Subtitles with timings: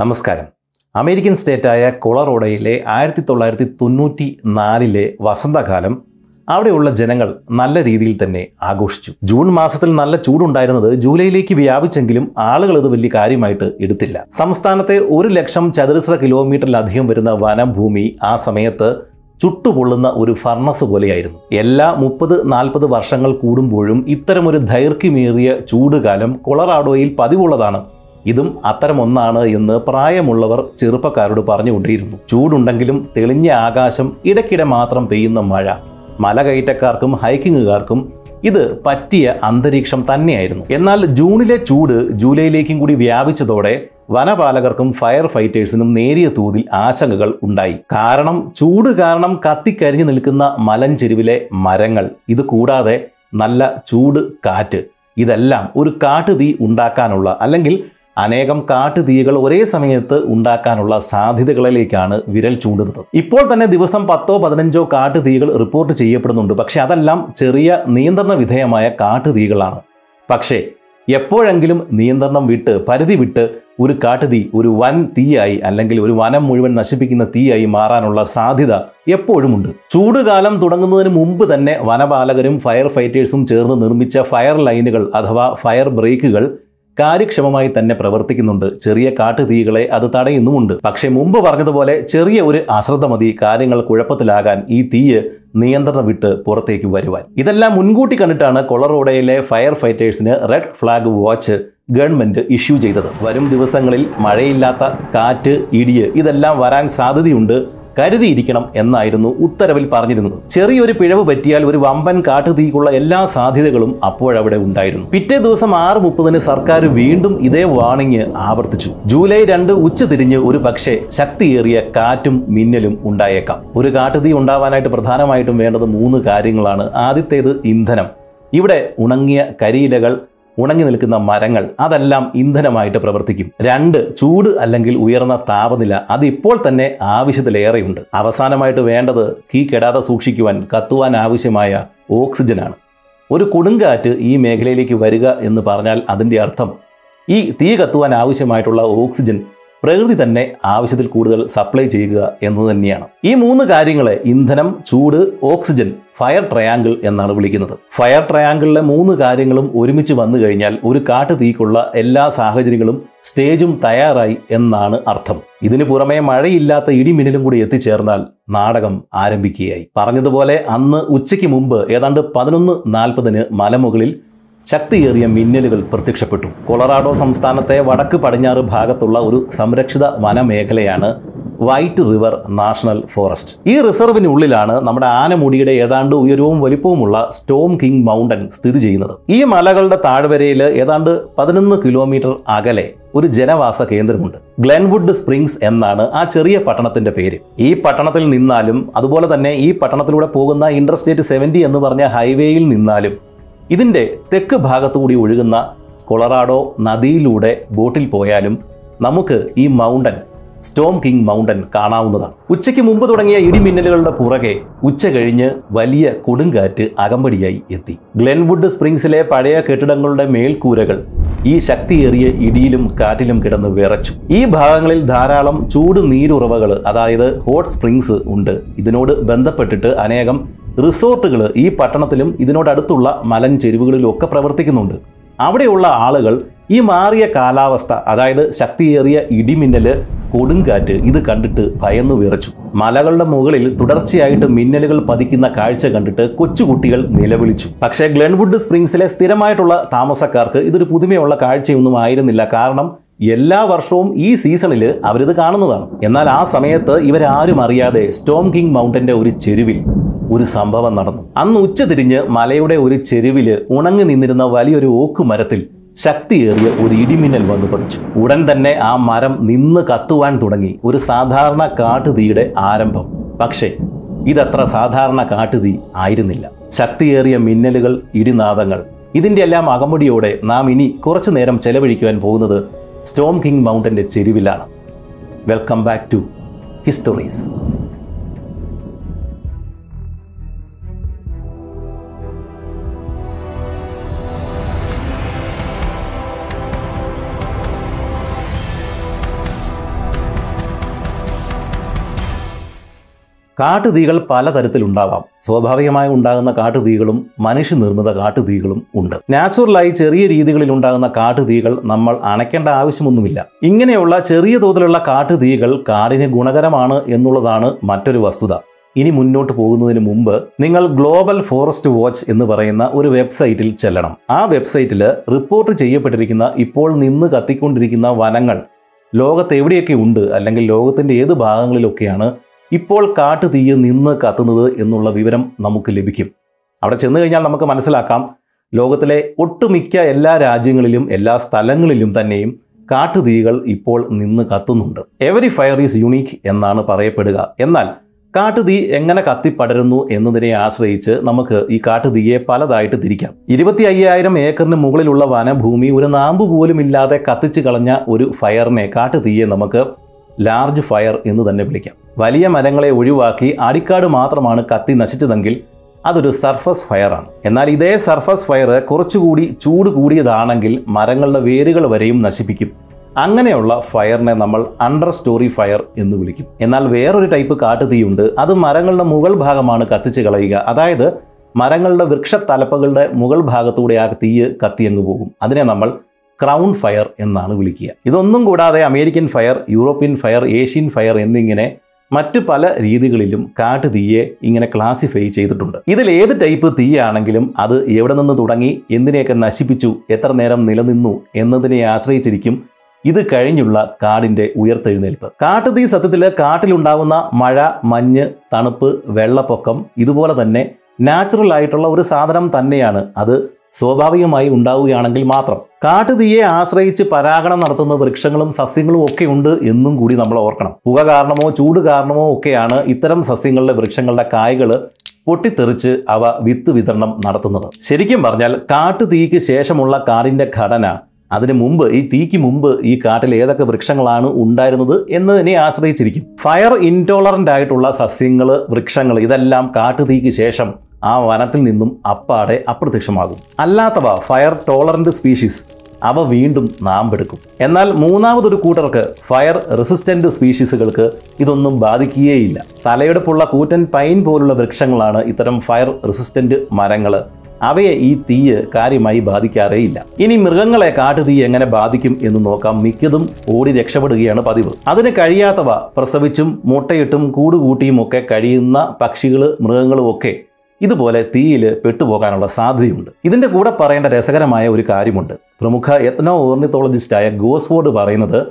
[0.00, 0.46] നമസ്കാരം.
[0.94, 4.26] അമേരിക്കൻ സ്റ്റേറ്റായ കൊളറോഡയിലെ ആയിരത്തി തൊള്ളായിരത്തി തൊണ്ണൂറ്റി
[4.58, 5.94] നാലിലെ വസന്തകാലം
[6.48, 7.28] അവിടെയുള്ള ജനങ്ങൾ
[7.60, 9.10] നല്ല രീതിയിൽ തന്നെ ആഘോഷിച്ചു.
[9.30, 14.24] ജൂൺ മാസത്തിൽ നല്ല ചൂടുണ്ടായിരുന്നത് ജൂലൈയിലേക്ക് വ്യാപിച്ചെങ്കിലും ആളുകൾ അത് വലിയ കാര്യമായിട്ട് എടുത്തില്ല.
[14.40, 18.90] സംസ്ഥാനത്തെ ഒരു ലക്ഷം ചതുരശ്ര കിലോമീറ്ററിലധികം വരുന്ന വനഭൂമി ആ സമയത്ത്
[19.40, 21.38] ചുട്ടുപൊള്ളുന്ന ഒരു ഫർണസ് പോലെയായിരുന്നു.
[21.64, 27.80] എല്ലാ മുപ്പത് നാൽപ്പത് വർഷങ്ങൾ കൂടുമ്പോഴും ഇത്തരമൊരു ദൈർഘ്യമേറിയ ചൂടുകാലം കൊളറാഡോയിൽ പതിവുള്ളതാണ്.
[28.26, 32.16] ഇതും അത്തരമൊന്നാണ് എന്ന് പ്രായമുള്ളവർ ചെറുപ്പക്കാരോട് പറഞ്ഞുകൊണ്ടേയിരുന്നു.
[32.28, 35.74] ചൂടുണ്ടെങ്കിലും തെളിഞ്ഞ ആകാശം ഇടയ്ക്കിടെ മാത്രം പെയ്യുന്ന മഴ.
[36.20, 38.12] മലകയറ്റക്കാർക്കും ഹൈക്കിങ്ങുകാർക്കും
[38.44, 40.64] ഇത് പറ്റിയ അന്തരീക്ഷം തന്നെയായിരുന്നു.
[40.70, 43.80] എന്നാൽ ജൂണിലെ ചൂട് ജൂലൈയിലേക്കും കൂടി വ്യാപിച്ചതോടെ
[44.10, 47.72] വനപാലകർക്കും ഫയർ ഫൈറ്റേഴ്സിനും നേരിയ തോതിൽ ആശങ്കകൾ ഉണ്ടായി.
[47.72, 54.84] കാരണം ചൂട് കാരണം കത്തിക്കരിഞ്ഞു നിൽക്കുന്ന മലഞ്ചെരുവിലെ മരങ്ങൾ ഇത് കൂടാതെ നല്ല ചൂട് കാറ്റ്.
[55.16, 57.84] ഇതെല്ലാം ഒരു കാട്ടുതീ ഉണ്ടാക്കാനുള്ള അല്ലെങ്കിൽ
[58.18, 63.04] അനേകം കാട്ടുതീകൾ ഒരേ സമയത്ത് ഉണ്ടാക്കാനുള്ള സാധ്യതകളിലേക്കാണ് വിരൽ ചൂണ്ടുന്നത്.
[63.14, 66.54] ഇപ്പോൾ തന്നെ ദിവസം പത്തോ പതിനഞ്ചോ കാട്ടുതീകൾ റിപ്പോർട്ട് ചെയ്യപ്പെടുന്നുണ്ട്.
[66.54, 69.80] പക്ഷേ അതെല്ലാം ചെറിയ നിയന്ത്രണ വിധേയമായ കാട്ടുതീകളാണ്.
[70.30, 70.62] പക്ഷേ
[71.08, 77.24] എപ്പോഴെങ്കിലും നിയന്ത്രണം വിട്ട് പരിധി വിട്ട് ഒരു കാട്ടുതീ ഒരു വൻ തീയായി അല്ലെങ്കിൽ ഒരു വനം മുഴുവൻ നശിപ്പിക്കുന്ന
[77.24, 78.74] തീയായി മാറാനുള്ള സാധ്യത
[79.08, 79.68] എപ്പോഴുമുണ്ട്.
[79.90, 86.58] ചൂടുകാലം തുടങ്ങുന്നതിന് മുമ്പ് തന്നെ വനപാലകരും ഫയർ ഫൈറ്റേഴ്സും ചേർന്ന് നിർമ്മിച്ച ഫയർ ലൈനുകൾ അഥവാ ഫയർ ബ്രേക്കുകൾ
[87.00, 88.66] കാര്യക്ഷമമായി തന്നെ പ്രവർത്തിക്കുന്നുണ്ട്.
[88.80, 90.74] ചെറിയ കാട്ടുതീകളെ അത് തടയുന്നുമുണ്ട്.
[90.84, 95.20] പക്ഷേ മുമ്പ് പറഞ്ഞതുപോലെ ചെറിയ ഒരു അശ്രദ്ധ മതി കാര്യങ്ങൾ കുഴപ്പത്തിലാകാൻ ഈ തീയ്
[95.56, 97.22] നിയന്ത്രണം വിട്ട് പുറത്തേക്ക് വരുവാൻ.
[97.36, 101.56] ഇതെല്ലാം മുൻകൂട്ടി കണ്ടിട്ടാണ് കൊളറോഡയിലെ fire ഫൈറ്റേഴ്സിന് red flag watch
[101.90, 103.10] government issue ചെയ്തത്.
[103.22, 104.84] വരും ദിവസങ്ങളിൽ മഴയില്ലാത്ത
[105.14, 107.56] കാറ്റ് ഇടിയ് ഇതെല്ലാം വരാൻ സാധ്യതയുണ്ട്.
[107.98, 110.32] കരുതിയിരിക്കണം എന്നായിരുന്നു ഉത്തരവിൽ പറഞ്ഞിരുന്നത്.
[110.50, 115.10] ചെറിയൊരു പിഴവ് പറ്റിയാൽ ഒരു വമ്പൻ കാട്ടുതീക്കുള്ള എല്ലാ സാധ്യതകളും അപ്പോഴവിടെ ഉണ്ടായിരുന്നു.
[115.10, 118.90] പിറ്റേ ദിവസം ആറ് മുപ്പതിന് സർക്കാർ വീണ്ടും ഇതേ വാണിംഗ് ആവർത്തിച്ചു.
[119.06, 123.62] ജൂലൈ രണ്ട് ഉച്ച തിരിഞ്ഞ് ഒരു പക്ഷേ ശക്തിയേറിയ കാറ്റും മിന്നലും ഉണ്ടായേക്കാം.
[123.76, 126.90] ഒരു കാട്ടുതീ ഉണ്ടാവാനായിട്ട് പ്രധാനമായിട്ടും വേണ്ടത് മൂന്ന് കാര്യങ്ങളാണ്.
[126.94, 128.06] ആദ്യത്തേത് ഇന്ധനം.
[128.52, 130.20] ഇവിടെ ഉണങ്ങിയ കരിയിലകൾ
[130.62, 133.48] ഉണങ്ങി നിൽക്കുന്ന മരങ്ങൾ അതെല്ലാം ഇന്ധനമായിട്ട് പ്രവർത്തിക്കും.
[133.68, 138.00] രണ്ട് ചൂട് അല്ലെങ്കിൽ ഉയർന്ന താപനില അത് ഇപ്പോൾ തന്നെ ആവശ്യത്തിലേറെയുണ്ട്.
[138.20, 141.84] അവസാനമായിട്ട് വേണ്ടത് കീ കെടാതെ സൂക്ഷിക്കുവാൻ കത്തുവാൻ ആവശ്യമായ
[142.20, 142.76] ഓക്സിജനാണ്.
[143.30, 146.70] ഒരു കൊടുങ്കാറ്റ് ഈ മേഖലയിലേക്ക് വരിക എന്ന് പറഞ്ഞാൽ അതിന്റെ അർത്ഥം
[147.28, 149.36] ഈ തീ കത്തുവാൻ ആവശ്യമായിട്ടുള്ള ഓക്സിജൻ
[149.82, 153.06] പ്രകൃതി തന്നെ ആവശ്യത്തിൽ കൂടുതൽ സപ്ലൈ ചെയ്യുക എന്ന് തന്നെയാണ്.
[153.24, 157.74] ഈ മൂന്ന് കാര്യങ്ങളെ ഇന്ധനം ചൂട് ഓക്സിജൻ ഫയർ ട്രയാങ്കിൾ എന്നാണ് വിളിക്കുന്നത്.
[157.96, 164.98] ഫയർ ട്രയാങ്കിളിലെ മൂന്ന് കാര്യങ്ങളും ഒരുമിച്ച് വന്നു കഴിഞ്ഞാൽ ഒരു കാട്ടു തീക്കുള്ള എല്ലാ സാഹചര്യങ്ങളും സ്റ്റേജും തയ്യാറായി എന്നാണ്
[165.08, 165.38] അർത്ഥം.
[165.62, 169.86] ഇതിനു പുറമെ മഴയില്ലാത്ത ഇടിമിന്നലും കൂടി എത്തിച്ചേർന്നാൽ നാടകം ആരംഭിക്കുകയായി.
[169.96, 174.20] പറഞ്ഞതുപോലെ അന്ന് ഉച്ചയ്ക്ക് മുമ്പ് ഏതാണ്ട് പതിനൊന്ന് നാൽപ്പതിന് മലമുകളിൽ
[174.70, 176.48] ശക്തിയേറിയ മിന്നലുകൾ പ്രത്യക്ഷപ്പെട്ടു.
[176.68, 181.08] കൊളറാഡോ സംസ്ഥാനത്തെ വടക്ക് പടിഞ്ഞാറ് ഭാഗത്തുള്ള ഒരു സംരക്ഷിത വനമേഖലയാണ്
[181.68, 183.52] വൈറ്റ് റിവർ നാഷണൽ ഫോറസ്റ്റ്.
[183.70, 189.14] ഈ റിസർവിനുള്ളിലാണ് നമ്മുടെ ആനമുടിയുടെ ഏതാണ്ട് ഉയരവും വലിപ്പവുമുള്ള സ്റ്റോം കിങ് മൗണ്ടൻ സ്ഥിതി ചെയ്യുന്നത്.
[189.30, 194.38] ഈ മലകളുടെ താഴ്വരയിൽ ഏതാണ്ട് പതിനൊന്ന് കിലോമീറ്റർ അകലെ ഒരു ജനവാസ കേന്ദ്രമുണ്ട്.
[194.60, 197.38] ഗ്ലെൻവുഡ് സ്പ്രിങ്സ് എന്നാണ് ആ ചെറിയ പട്ടണത്തിന്റെ പേര്.
[197.58, 203.29] ഈ പട്ടണത്തിൽ നിന്നാലും അതുപോലെ തന്നെ ഈ പട്ടണത്തിലൂടെ പോകുന്ന ഇന്റർസ്റ്റേറ്റ് സെവന്റി എന്ന് പറഞ്ഞ ഹൈവേയിൽ നിന്നാലും
[203.70, 205.56] ഇതിന്റെ തെക്ക് ഭാഗത്തുകൂടി ഒഴുകുന്ന
[206.04, 208.58] കൊളറാഡോ നദിയിലൂടെ ബോട്ടിൽ പോയാലും
[209.00, 210.16] നമുക്ക് ഈ മൗണ്ടൻ
[210.62, 212.32] സ്റ്റോം കിങ് മൗണ്ടൻ കാണാവുന്നതാണ്.
[212.50, 217.98] ഉച്ചയ്ക്ക് മുമ്പ് തുടങ്ങിയ ഇടിമിന്നലുകളുടെ പുറകെ ഉച്ച കഴിഞ്ഞ് വലിയ കൊടുങ്കാറ്റ് അകമ്പടിയായി എത്തി.
[218.16, 221.06] ഗ്ലെൻവുഡ് സ്പ്രിങ്സിലെ പഴയ കെട്ടിടങ്ങളുടെ മേൽക്കൂരകൾ
[221.46, 224.12] ഈ ശക്തിയേറിയ ഇടിയിലും കാറ്റിലും കിടന്ന് വിറച്ചു.
[224.30, 228.60] ഈ ഭാഗങ്ങളിൽ ധാരാളം ചൂട് നീരുറവകൾ അതായത് ഹോട്ട് സ്പ്രിങ്സ് ഉണ്ട്.
[228.78, 234.94] ഇതിനോട് ബന്ധപ്പെട്ടിട്ട് അനേകം റിസോർട്ടുകൾ ഈ പട്ടണത്തിലും ഇതിനോടടുത്തുള്ള മലൻ ചെരുവുകളിലും ഒക്കെ പ്രവർത്തിക്കുന്നുണ്ട്.
[235.40, 242.50] അവിടെയുള്ള ആളുകൾ ഈ മാറിയ കാലാവസ്ഥ അതായത് ശക്തിയേറിയ ഇടിമിന്നൽ കൊടുങ്കാറ്റ് ഇത് കണ്ടിട്ട് ഭയന്നു വിറച്ചു.
[242.74, 247.68] മലകളുടെ മുകളിൽ തുടർച്ചയായിട്ട് മിന്നലുകൾ പതിക്കുന്ന കാഴ്ച കണ്ടിട്ട് കൊച്ചുകുട്ടികൾ നിലവിളിച്ചു.
[247.82, 252.48] പക്ഷേ ഗ്ലെൻവുഡ് സ്പ്രിങ്സിലെ സ്ഥിരമായിട്ടുള്ള താമസക്കാർക്ക് ഇതൊരു പുതുമയുള്ള കാഴ്ചയൊന്നും ആയിരുന്നില്ല.
[252.52, 255.88] കാരണം എല്ലാ വർഷവും ഈ സീസണിൽ അവരിത് കാണുന്നതാണ്.
[256.04, 259.84] എന്നാൽ ആ സമയത്ത് ഇവരാരും അറിയാതെ സ്റ്റോം കിങ് മൗണ്ടന്റെ ഒരു ചെരുവിൽ
[260.30, 261.22] ഒരു സംഭവം നടന്നു.
[261.36, 265.66] അന്ന് ഉച്ച തിരിഞ്ഞ് മലയുടെ ഒരു ചെരുവിൽ ഉണങ്ങി നിന്നിരുന്ന വലിയൊരു ഓക്ക് മരത്തിൽ
[265.96, 268.00] ശക്തിയേറിയ ഒരു ഇടിമിന്നൽ വന്നു പതിച്ചു.
[268.16, 270.80] ഉടൻ തന്നെ ആ മരം നിന്ന് കത്തുവാൻ തുടങ്ങി.
[270.84, 273.06] ഒരു സാധാരണ കാട്ടുതീയുടെ ആരംഭം.
[273.40, 273.72] പക്ഷേ
[274.28, 276.50] ഇതത്ര സാധാരണ കാട്ടുതീ ആയിരുന്നില്ല.
[276.72, 278.84] ശക്തിയേറിയ മിന്നലുകൾ ഇടിനാദങ്ങൾ.
[279.14, 282.64] ഇതിന്റെ എല്ലാം അകമ്പടിയോടെ നാം ഇനി കുറച്ചു നേരം ചെലവഴിക്കുവാൻ പോകുന്നത്
[283.04, 284.66] സ്റ്റോം കിങ് മൗണ്ടന്റെ ചെരുവിലാണ്.
[285.48, 286.16] Welcome back to
[286.86, 287.59] histories.
[303.60, 305.24] കാട്ടുതീകൾ പലതരത്തിലുണ്ടാവാം.
[305.46, 309.16] സ്വാഭാവികമായി ഉണ്ടാകുന്ന കാട്ടുതീകളും മനുഷ്യനിർമ്മിത കാട്ടുതീകളും ഉണ്ട്.
[309.30, 313.46] നാച്ചുറലായി ചെറിയ രീതികളിൽ ഉണ്ടാകുന്ന കാട്ടുതീകൾ നമ്മൾ അണയ്ക്കേണ്ട ആവശ്യമൊന്നുമില്ല.
[313.62, 318.54] ഇങ്ങനെയുള്ള ചെറിയ തോതിലുള്ള കാട്ടുതീകൾ കാടിന് ഗുണകരമാണ് എന്നുള്ളതാണ് മറ്റൊരു വസ്തുത.
[318.96, 324.16] ഇനി മുന്നോട്ട് പോകുന്നതിന് മുമ്പ് നിങ്ങൾ ഗ്ലോബൽ ഫോറസ്റ്റ് വാച്ച് എന്ന് പറയുന്ന ഒരു വെബ്സൈറ്റിൽ ചെല്ലണം.
[324.30, 328.62] ആ വെബ്സൈറ്റിൽ റിപ്പോർട്ട് ചെയ്യപ്പെട്ടിരിക്കുന്ന ഇപ്പോൾ നിന്ന് കത്തിക്കൊണ്ടിരിക്കുന്ന വനങ്ങൾ
[329.14, 332.32] ലോകത്ത് എവിടെയൊക്കെ ഉണ്ട് അല്ലെങ്കിൽ ലോകത്തിന്റെ ഏത് ഭാഗങ്ങളിലൊക്കെയാണ്
[332.72, 336.28] ഇപ്പോൾ കാട്ടുതീയ് നിന്ന് കത്തുന്നത് എന്നുള്ള വിവരം നമുക്ക് ലഭിക്കും.
[336.82, 338.34] അവിടെ ചെന്ന് കഴിഞ്ഞാൽ നമുക്ക് മനസ്സിലാക്കാം.
[338.74, 342.50] ലോകത്തിലെ ഒട്ടുമിക്ക എല്ലാ രാജ്യങ്ങളിലും എല്ലാ സ്ഥലങ്ങളിലും തന്നെയും
[342.90, 345.00] കാട്ടുതീകൾ ഇപ്പോൾ നിന്ന് കത്തുന്നുണ്ട്.
[345.20, 347.54] എവരി ഫയർ ഈസ് യുണീക്ക് എന്നാണ് പറയപ്പെടുക.
[347.60, 347.88] എന്നാൽ
[348.36, 353.32] കാട്ടുതീ എങ്ങനെ കത്തിപ്പടരുന്നു എന്നതിനെ ആശ്രയിച്ച് നമുക്ക് ഈ കാട്ടുതീയെ പലതായിട്ട് തിരിക്കാം.
[353.48, 359.84] ഇരുപത്തി അയ്യായിരം ഏക്കറിന് മുകളിലുള്ള വനഭൂമി ഒരു നാമ്പ് പോലും ഇല്ലാതെ കത്തിച്ചു കളഞ്ഞ ഒരു ഫയറിനെ കാട്ടുതീയെ നമുക്ക്
[360.40, 361.94] ലാർജ് ഫയർ എന്ന് തന്നെ വിളിക്കാം.
[362.18, 365.60] വലിയ മരങ്ങളെ ഒഴിവാക്കി അടിക്കാട് മാത്രമാണ് കത്തി നശിച്ചതെങ്കിൽ
[366.06, 367.24] അതൊരു സർഫസ് ഫയറാണ്.
[367.44, 372.70] എന്നാൽ ഇതേ സർഫസ് ഫയർ കുറച്ചുകൂടി ചൂട് കൂടിയതാണെങ്കിൽ മരങ്ങളുടെ വേരുകൾ വരെയും നശിപ്പിക്കും.
[373.16, 376.46] അങ്ങനെയുള്ള ഫയറിനെ നമ്മൾ അണ്ടർ സ്റ്റോറി ഫയർ എന്ന് വിളിക്കും.
[376.60, 378.30] എന്നാൽ വേറൊരു ടൈപ്പ് കാട്ടുതീയുണ്ട്.
[378.38, 380.64] അത് മരങ്ങളുടെ മുകൾ ഭാഗമാണ് കത്തിച്ച് കളയുക.
[380.66, 381.12] അതായത്
[381.56, 385.30] മരങ്ങളുടെ വൃക്ഷത്തലപ്പകളുടെ മുകൾ ഭാഗത്തൂടെ ആ തീയ് കത്തിയങ്ങ് പോകും.
[385.42, 385.92] അതിനെ നമ്മൾ
[386.42, 387.90] ക്രൗൺ ഫയർ എന്നാണ് വിളിക്കുക.
[388.06, 391.76] ഇതൊന്നും കൂടാതെ American fire European fire Asian fire എന്നിങ്ങനെ
[392.12, 395.78] മറ്റ് പല രീതികളിലും കാട്ടുതീയെ ഇങ്ങനെ ക്ലാസിഫൈ ചെയ്തിട്ടുണ്ട്.
[395.88, 402.62] ഇതിൽ ഏത് ടൈപ്പ് തീയാണെങ്കിലും അത് എവിടെ നിന്ന് തുടങ്ങി എന്തിനെയൊക്കെ നശിപ്പിച്ചു എത്ര നേരം നിലനിന്നു എന്നതിനെ ആശ്രയിച്ചിരിക്കും.
[403.04, 405.32] ഇത് കഴിഞ്ഞുള്ള കാടിന്റെ ഉയർത്തെഴുന്നേൽപ്പ്.
[405.42, 410.70] കാട്ടുതീ സത്യത്തിൽ കാട്ടിലുണ്ടാവുന്ന മഴ മഞ്ഞ് തണുപ്പ് വെള്ളപ്പൊക്കം ഇതുപോലെ തന്നെ
[411.00, 413.08] നാച്ചുറൽ ആയിട്ടുള്ള ഒരു സാധനം തന്നെയാണ്.
[413.16, 415.58] അത് സ്വാഭാവികമായി ഉണ്ടാവുകയാണെങ്കിൽ മാത്രം.
[415.84, 420.72] കാട്ടുതീയെ ആശ്രയിച്ച് പരാഗണം നടത്തുന്ന വൃക്ഷങ്ങളും സസ്യങ്ങളും ഒക്കെ ഉണ്ട് എന്നും കൂടി നമ്മൾ ഓർക്കണം.
[420.86, 424.72] പുക കാരണമോ ചൂട് കാരണമോ ഒക്കെയാണ് ഇത്തരം സസ്യങ്ങളുടെ വൃക്ഷങ്ങളുടെ കായ്കൾ
[425.26, 427.68] പൊട്ടിത്തെറിച്ച് അവ വിത്ത് വിതരണം നടത്തുന്നത്.
[427.82, 430.86] ശരിക്കും പറഞ്ഞാൽ കാട്ടുതീക്ക് ശേഷമുള്ള കാടിന്റെ ഘടന
[431.32, 436.24] അതിനു മുമ്പ് ഈ തീക്ക് മുമ്പ് ഈ കാട്ടിൽ ഏതൊക്കെ വൃക്ഷങ്ങളാണ് ഉണ്ടായിരുന്നത് എന്നതിനെ ആശ്രയിച്ചിരിക്കും.
[436.44, 440.70] ഫയർ ഇൻടോളറന്റ് ആയിട്ടുള്ള സസ്യങ്ങൾ വൃക്ഷങ്ങൾ ഇതെല്ലാം കാട്ടുതീക്ക് ശേഷം
[441.04, 443.38] ആ വനത്തിൽ നിന്നും അപ്പാടെ അപ്രത്യക്ഷമാകും.
[443.64, 445.60] അല്ലാത്തവ ഫയർ ടോളറന്റ് സ്പീഷീസ്
[446.02, 447.38] അവ വീണ്ടും നാമ്പെടുക്കും.
[447.60, 451.06] എന്നാൽ മൂന്നാമതൊരു കൂട്ടർക്ക് ഫയർ റെസിസ്റ്റന്റ് സ്പീഷീസുകൾക്ക്
[451.40, 457.14] ഇതൊന്നും ബാധിക്കുകയേയില്ല തലയെടുപ്പുള്ള കൂറ്റൻ പൈൻ പോലുള്ള വൃക്ഷങ്ങളാണ് ഇത്തരം ഫയർ റെസിസ്റ്റന്റ് മരങ്ങൾ
[457.62, 460.04] അവയെ ഈ തീയ് കാര്യമായി ബാധിക്കാറേയില്ല.
[460.18, 464.72] ഇനി മൃഗങ്ങളെ കാട്ടുതീ എങ്ങനെ ബാധിക്കും എന്ന് നോക്കാം മിക്കതും ഓടി രക്ഷപ്പെടുകയാണ് പതിവ്.
[464.88, 470.34] അതിന് കഴിയാത്തവ പ്രസവിച്ചും മുട്ടയിട്ടും കൂടുകൂട്ടിയും ഒക്കെ കഴിയുന്ന പക്ഷികൾ മൃഗങ്ങളും ഒക്കെ
[470.82, 473.10] ഇതുപോലെ തീയിൽ പെട്ടുപോകാനുള്ള സാധ്യതയുണ്ട്.
[473.24, 475.34] ഇതിന്റെ കൂടെ പറയേണ്ട രസകരമായ ഒരു കാര്യമുണ്ട്.
[475.60, 478.46] പ്രമുഖ എത്നോ ഓർണിത്തോളജിസ്റ്റായ ഗോസ്ഫോർഡ് പറയുന്നത്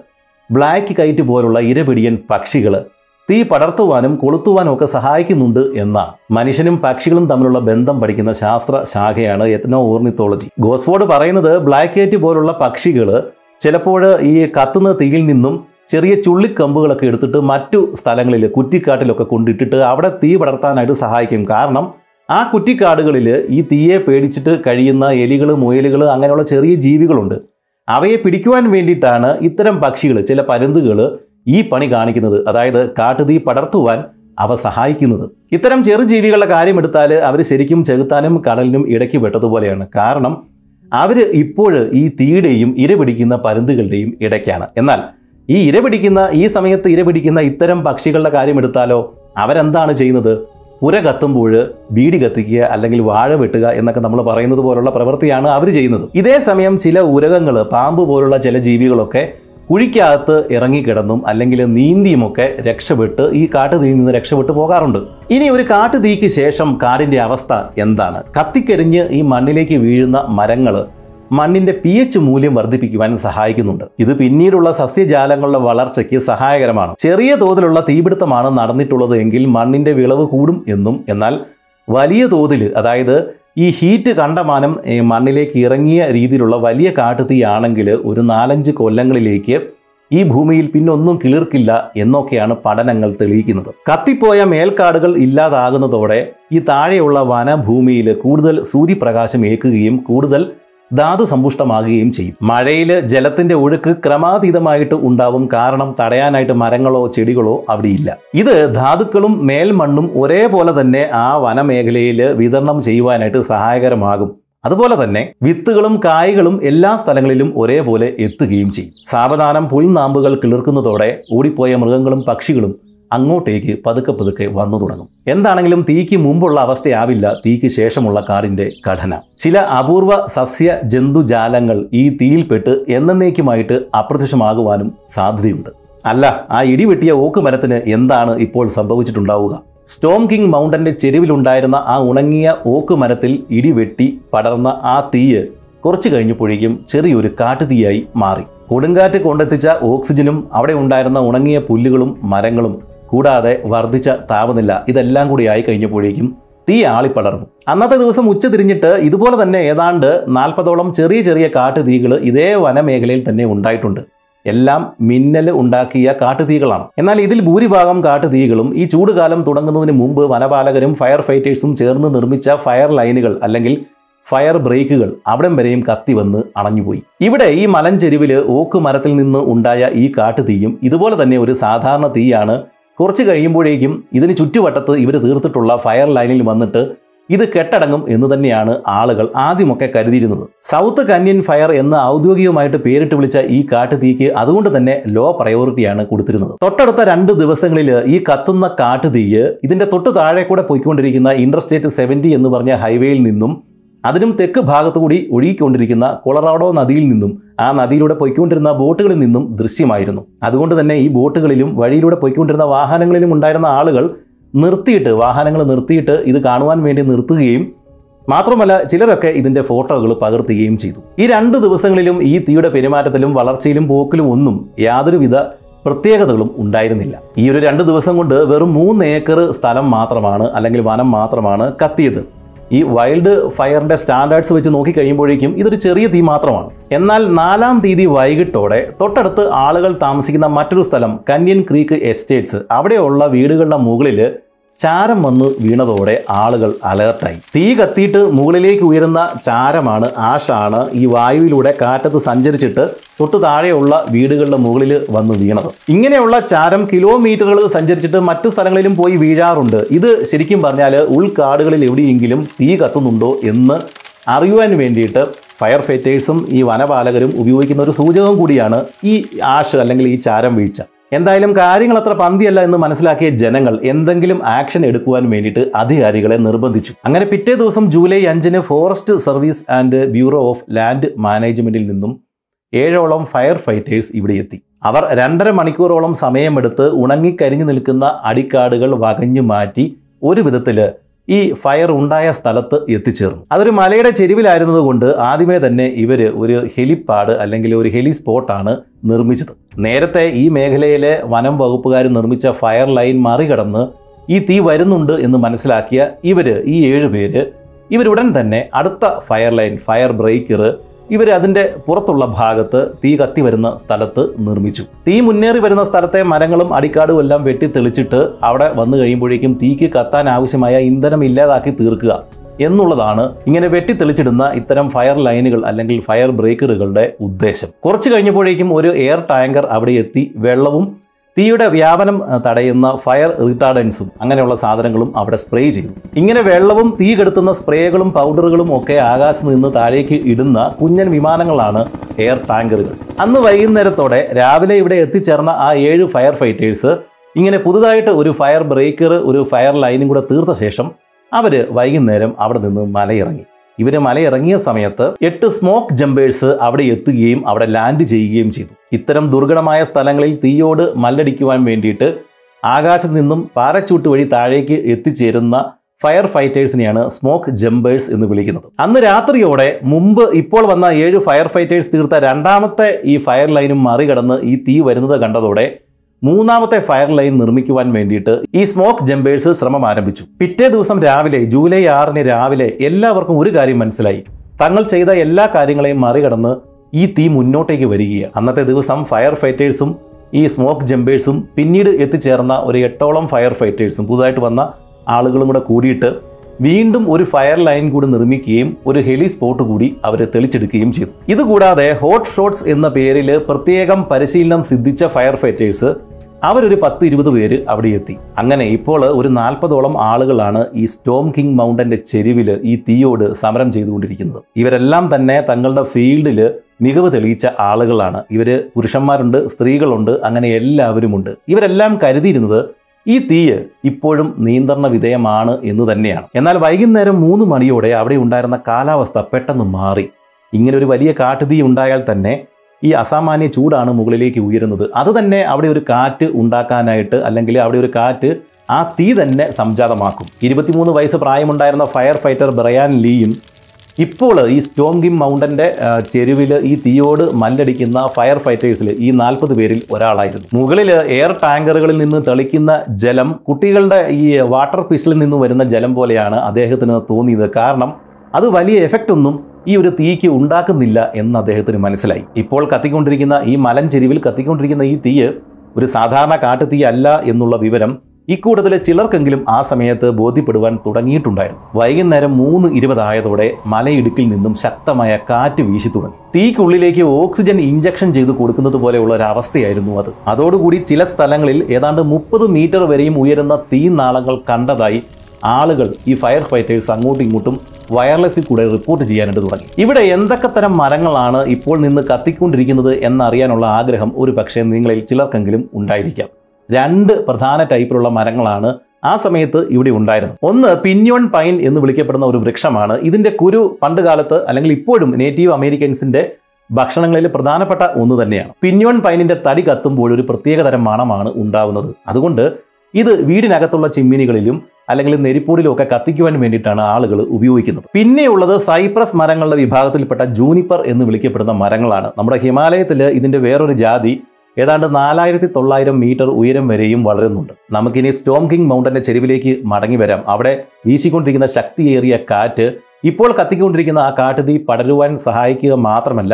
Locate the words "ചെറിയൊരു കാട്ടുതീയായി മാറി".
146.89-148.42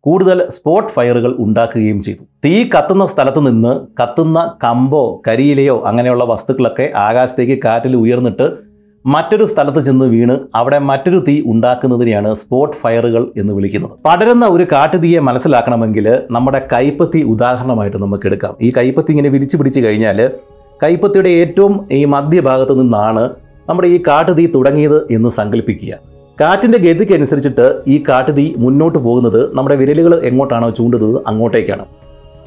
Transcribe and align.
കൂടുതൽ 0.00 0.48
സ്പോട്ട് 0.48 0.92
ഫയറുകൾ 0.92 1.36
ഉണ്ടാക്കുകയും 1.38 2.02
ചെയ്തു. 2.02 2.24
തീ 2.44 2.54
കത്തുന്ന 2.64 3.06
സ്ഥലത്ത് 3.06 3.46
നിന്ന് 3.46 4.02
കത്തുന്ന 4.02 4.38
കമ്പോ 4.64 5.22
കരിയിലയോ 5.28 5.82
അങ്ങനെയുള്ള 5.86 6.24
വസ്തുക്കളൊക്കെ 6.24 6.90
ആകാശത്തേക്ക് 6.96 7.62
കാറ്റിൽ 7.64 7.96
ഉയർന്നിട്ട് 7.96 8.71
മറ്റൊരു 9.06 9.44
സ്ഥലത്ത് 9.44 9.84
ചെന്ന് 9.84 10.06
വീണ് 10.06 10.38
അവിടെ 10.54 10.78
മറ്റൊരു 10.78 11.24
തീ 11.28 11.42
ഉണ്ടാക്കുന്നതിനെയാണ് 11.46 12.34
സ്പോട്ട് 12.34 12.76
ഫയറുകൾ 12.76 13.32
എന്ന് 13.36 13.52
വിളിക്കുന്നത്. 13.52 13.90
പടരുന്ന 14.04 14.46
ഒരു 14.46 14.66
കാട്ടുതീയെ 14.72 15.18
മനസ്സിലാക്കണമെങ്കിൽ 15.18 16.18
നമ്മുടെ 16.30 16.68
കൈപ്പത്തി 16.72 17.22
ഉദാഹരണമായിട്ട് 17.22 17.96
നമുക്ക് 17.96 18.26
എടുക്കാം. 18.26 18.54
ഈ 18.62 18.72
കൈപ്പത്തി 18.76 19.10
ഇങ്ങനെ 19.10 19.28
വിരിച്ചു 19.28 19.56
പിടിച്ചു 19.56 19.80
കഴിഞ്ഞാൽ 19.80 20.30
കൈപ്പത്തിയുടെ 20.82 21.28
ഏറ്റവും 21.28 21.88
ഈ 21.92 22.04
മധ്യഭാഗത്ത് 22.04 22.80
നിന്നാണ് 22.80 23.30
നമ്മുടെ 23.68 23.88
ഈ 23.88 24.02
കാട്ടുതീ 24.06 24.46
തുടങ്ങിയത് 24.46 25.12
എന്ന് 25.12 25.28
സങ്കല്പിക്കുക. 25.28 25.94
കാറ്റിന്റെ 26.40 26.78
ഗതിക്കനുസരിച്ചിട്ട് 26.78 27.80
ഈ 27.86 28.04
കാട്ടുതീ 28.08 28.54
മുന്നോട്ട് 28.58 28.98
പോകുന്നത് 28.98 29.54
നമ്മുടെ 29.54 29.76
വിരലുകൾ 29.76 30.20
എങ്ങോട്ടാണോ 30.24 30.70
ചൂണ്ടുന്നത് 30.70 31.22
അങ്ങോട്ടേക്കാണ്. 31.26 31.84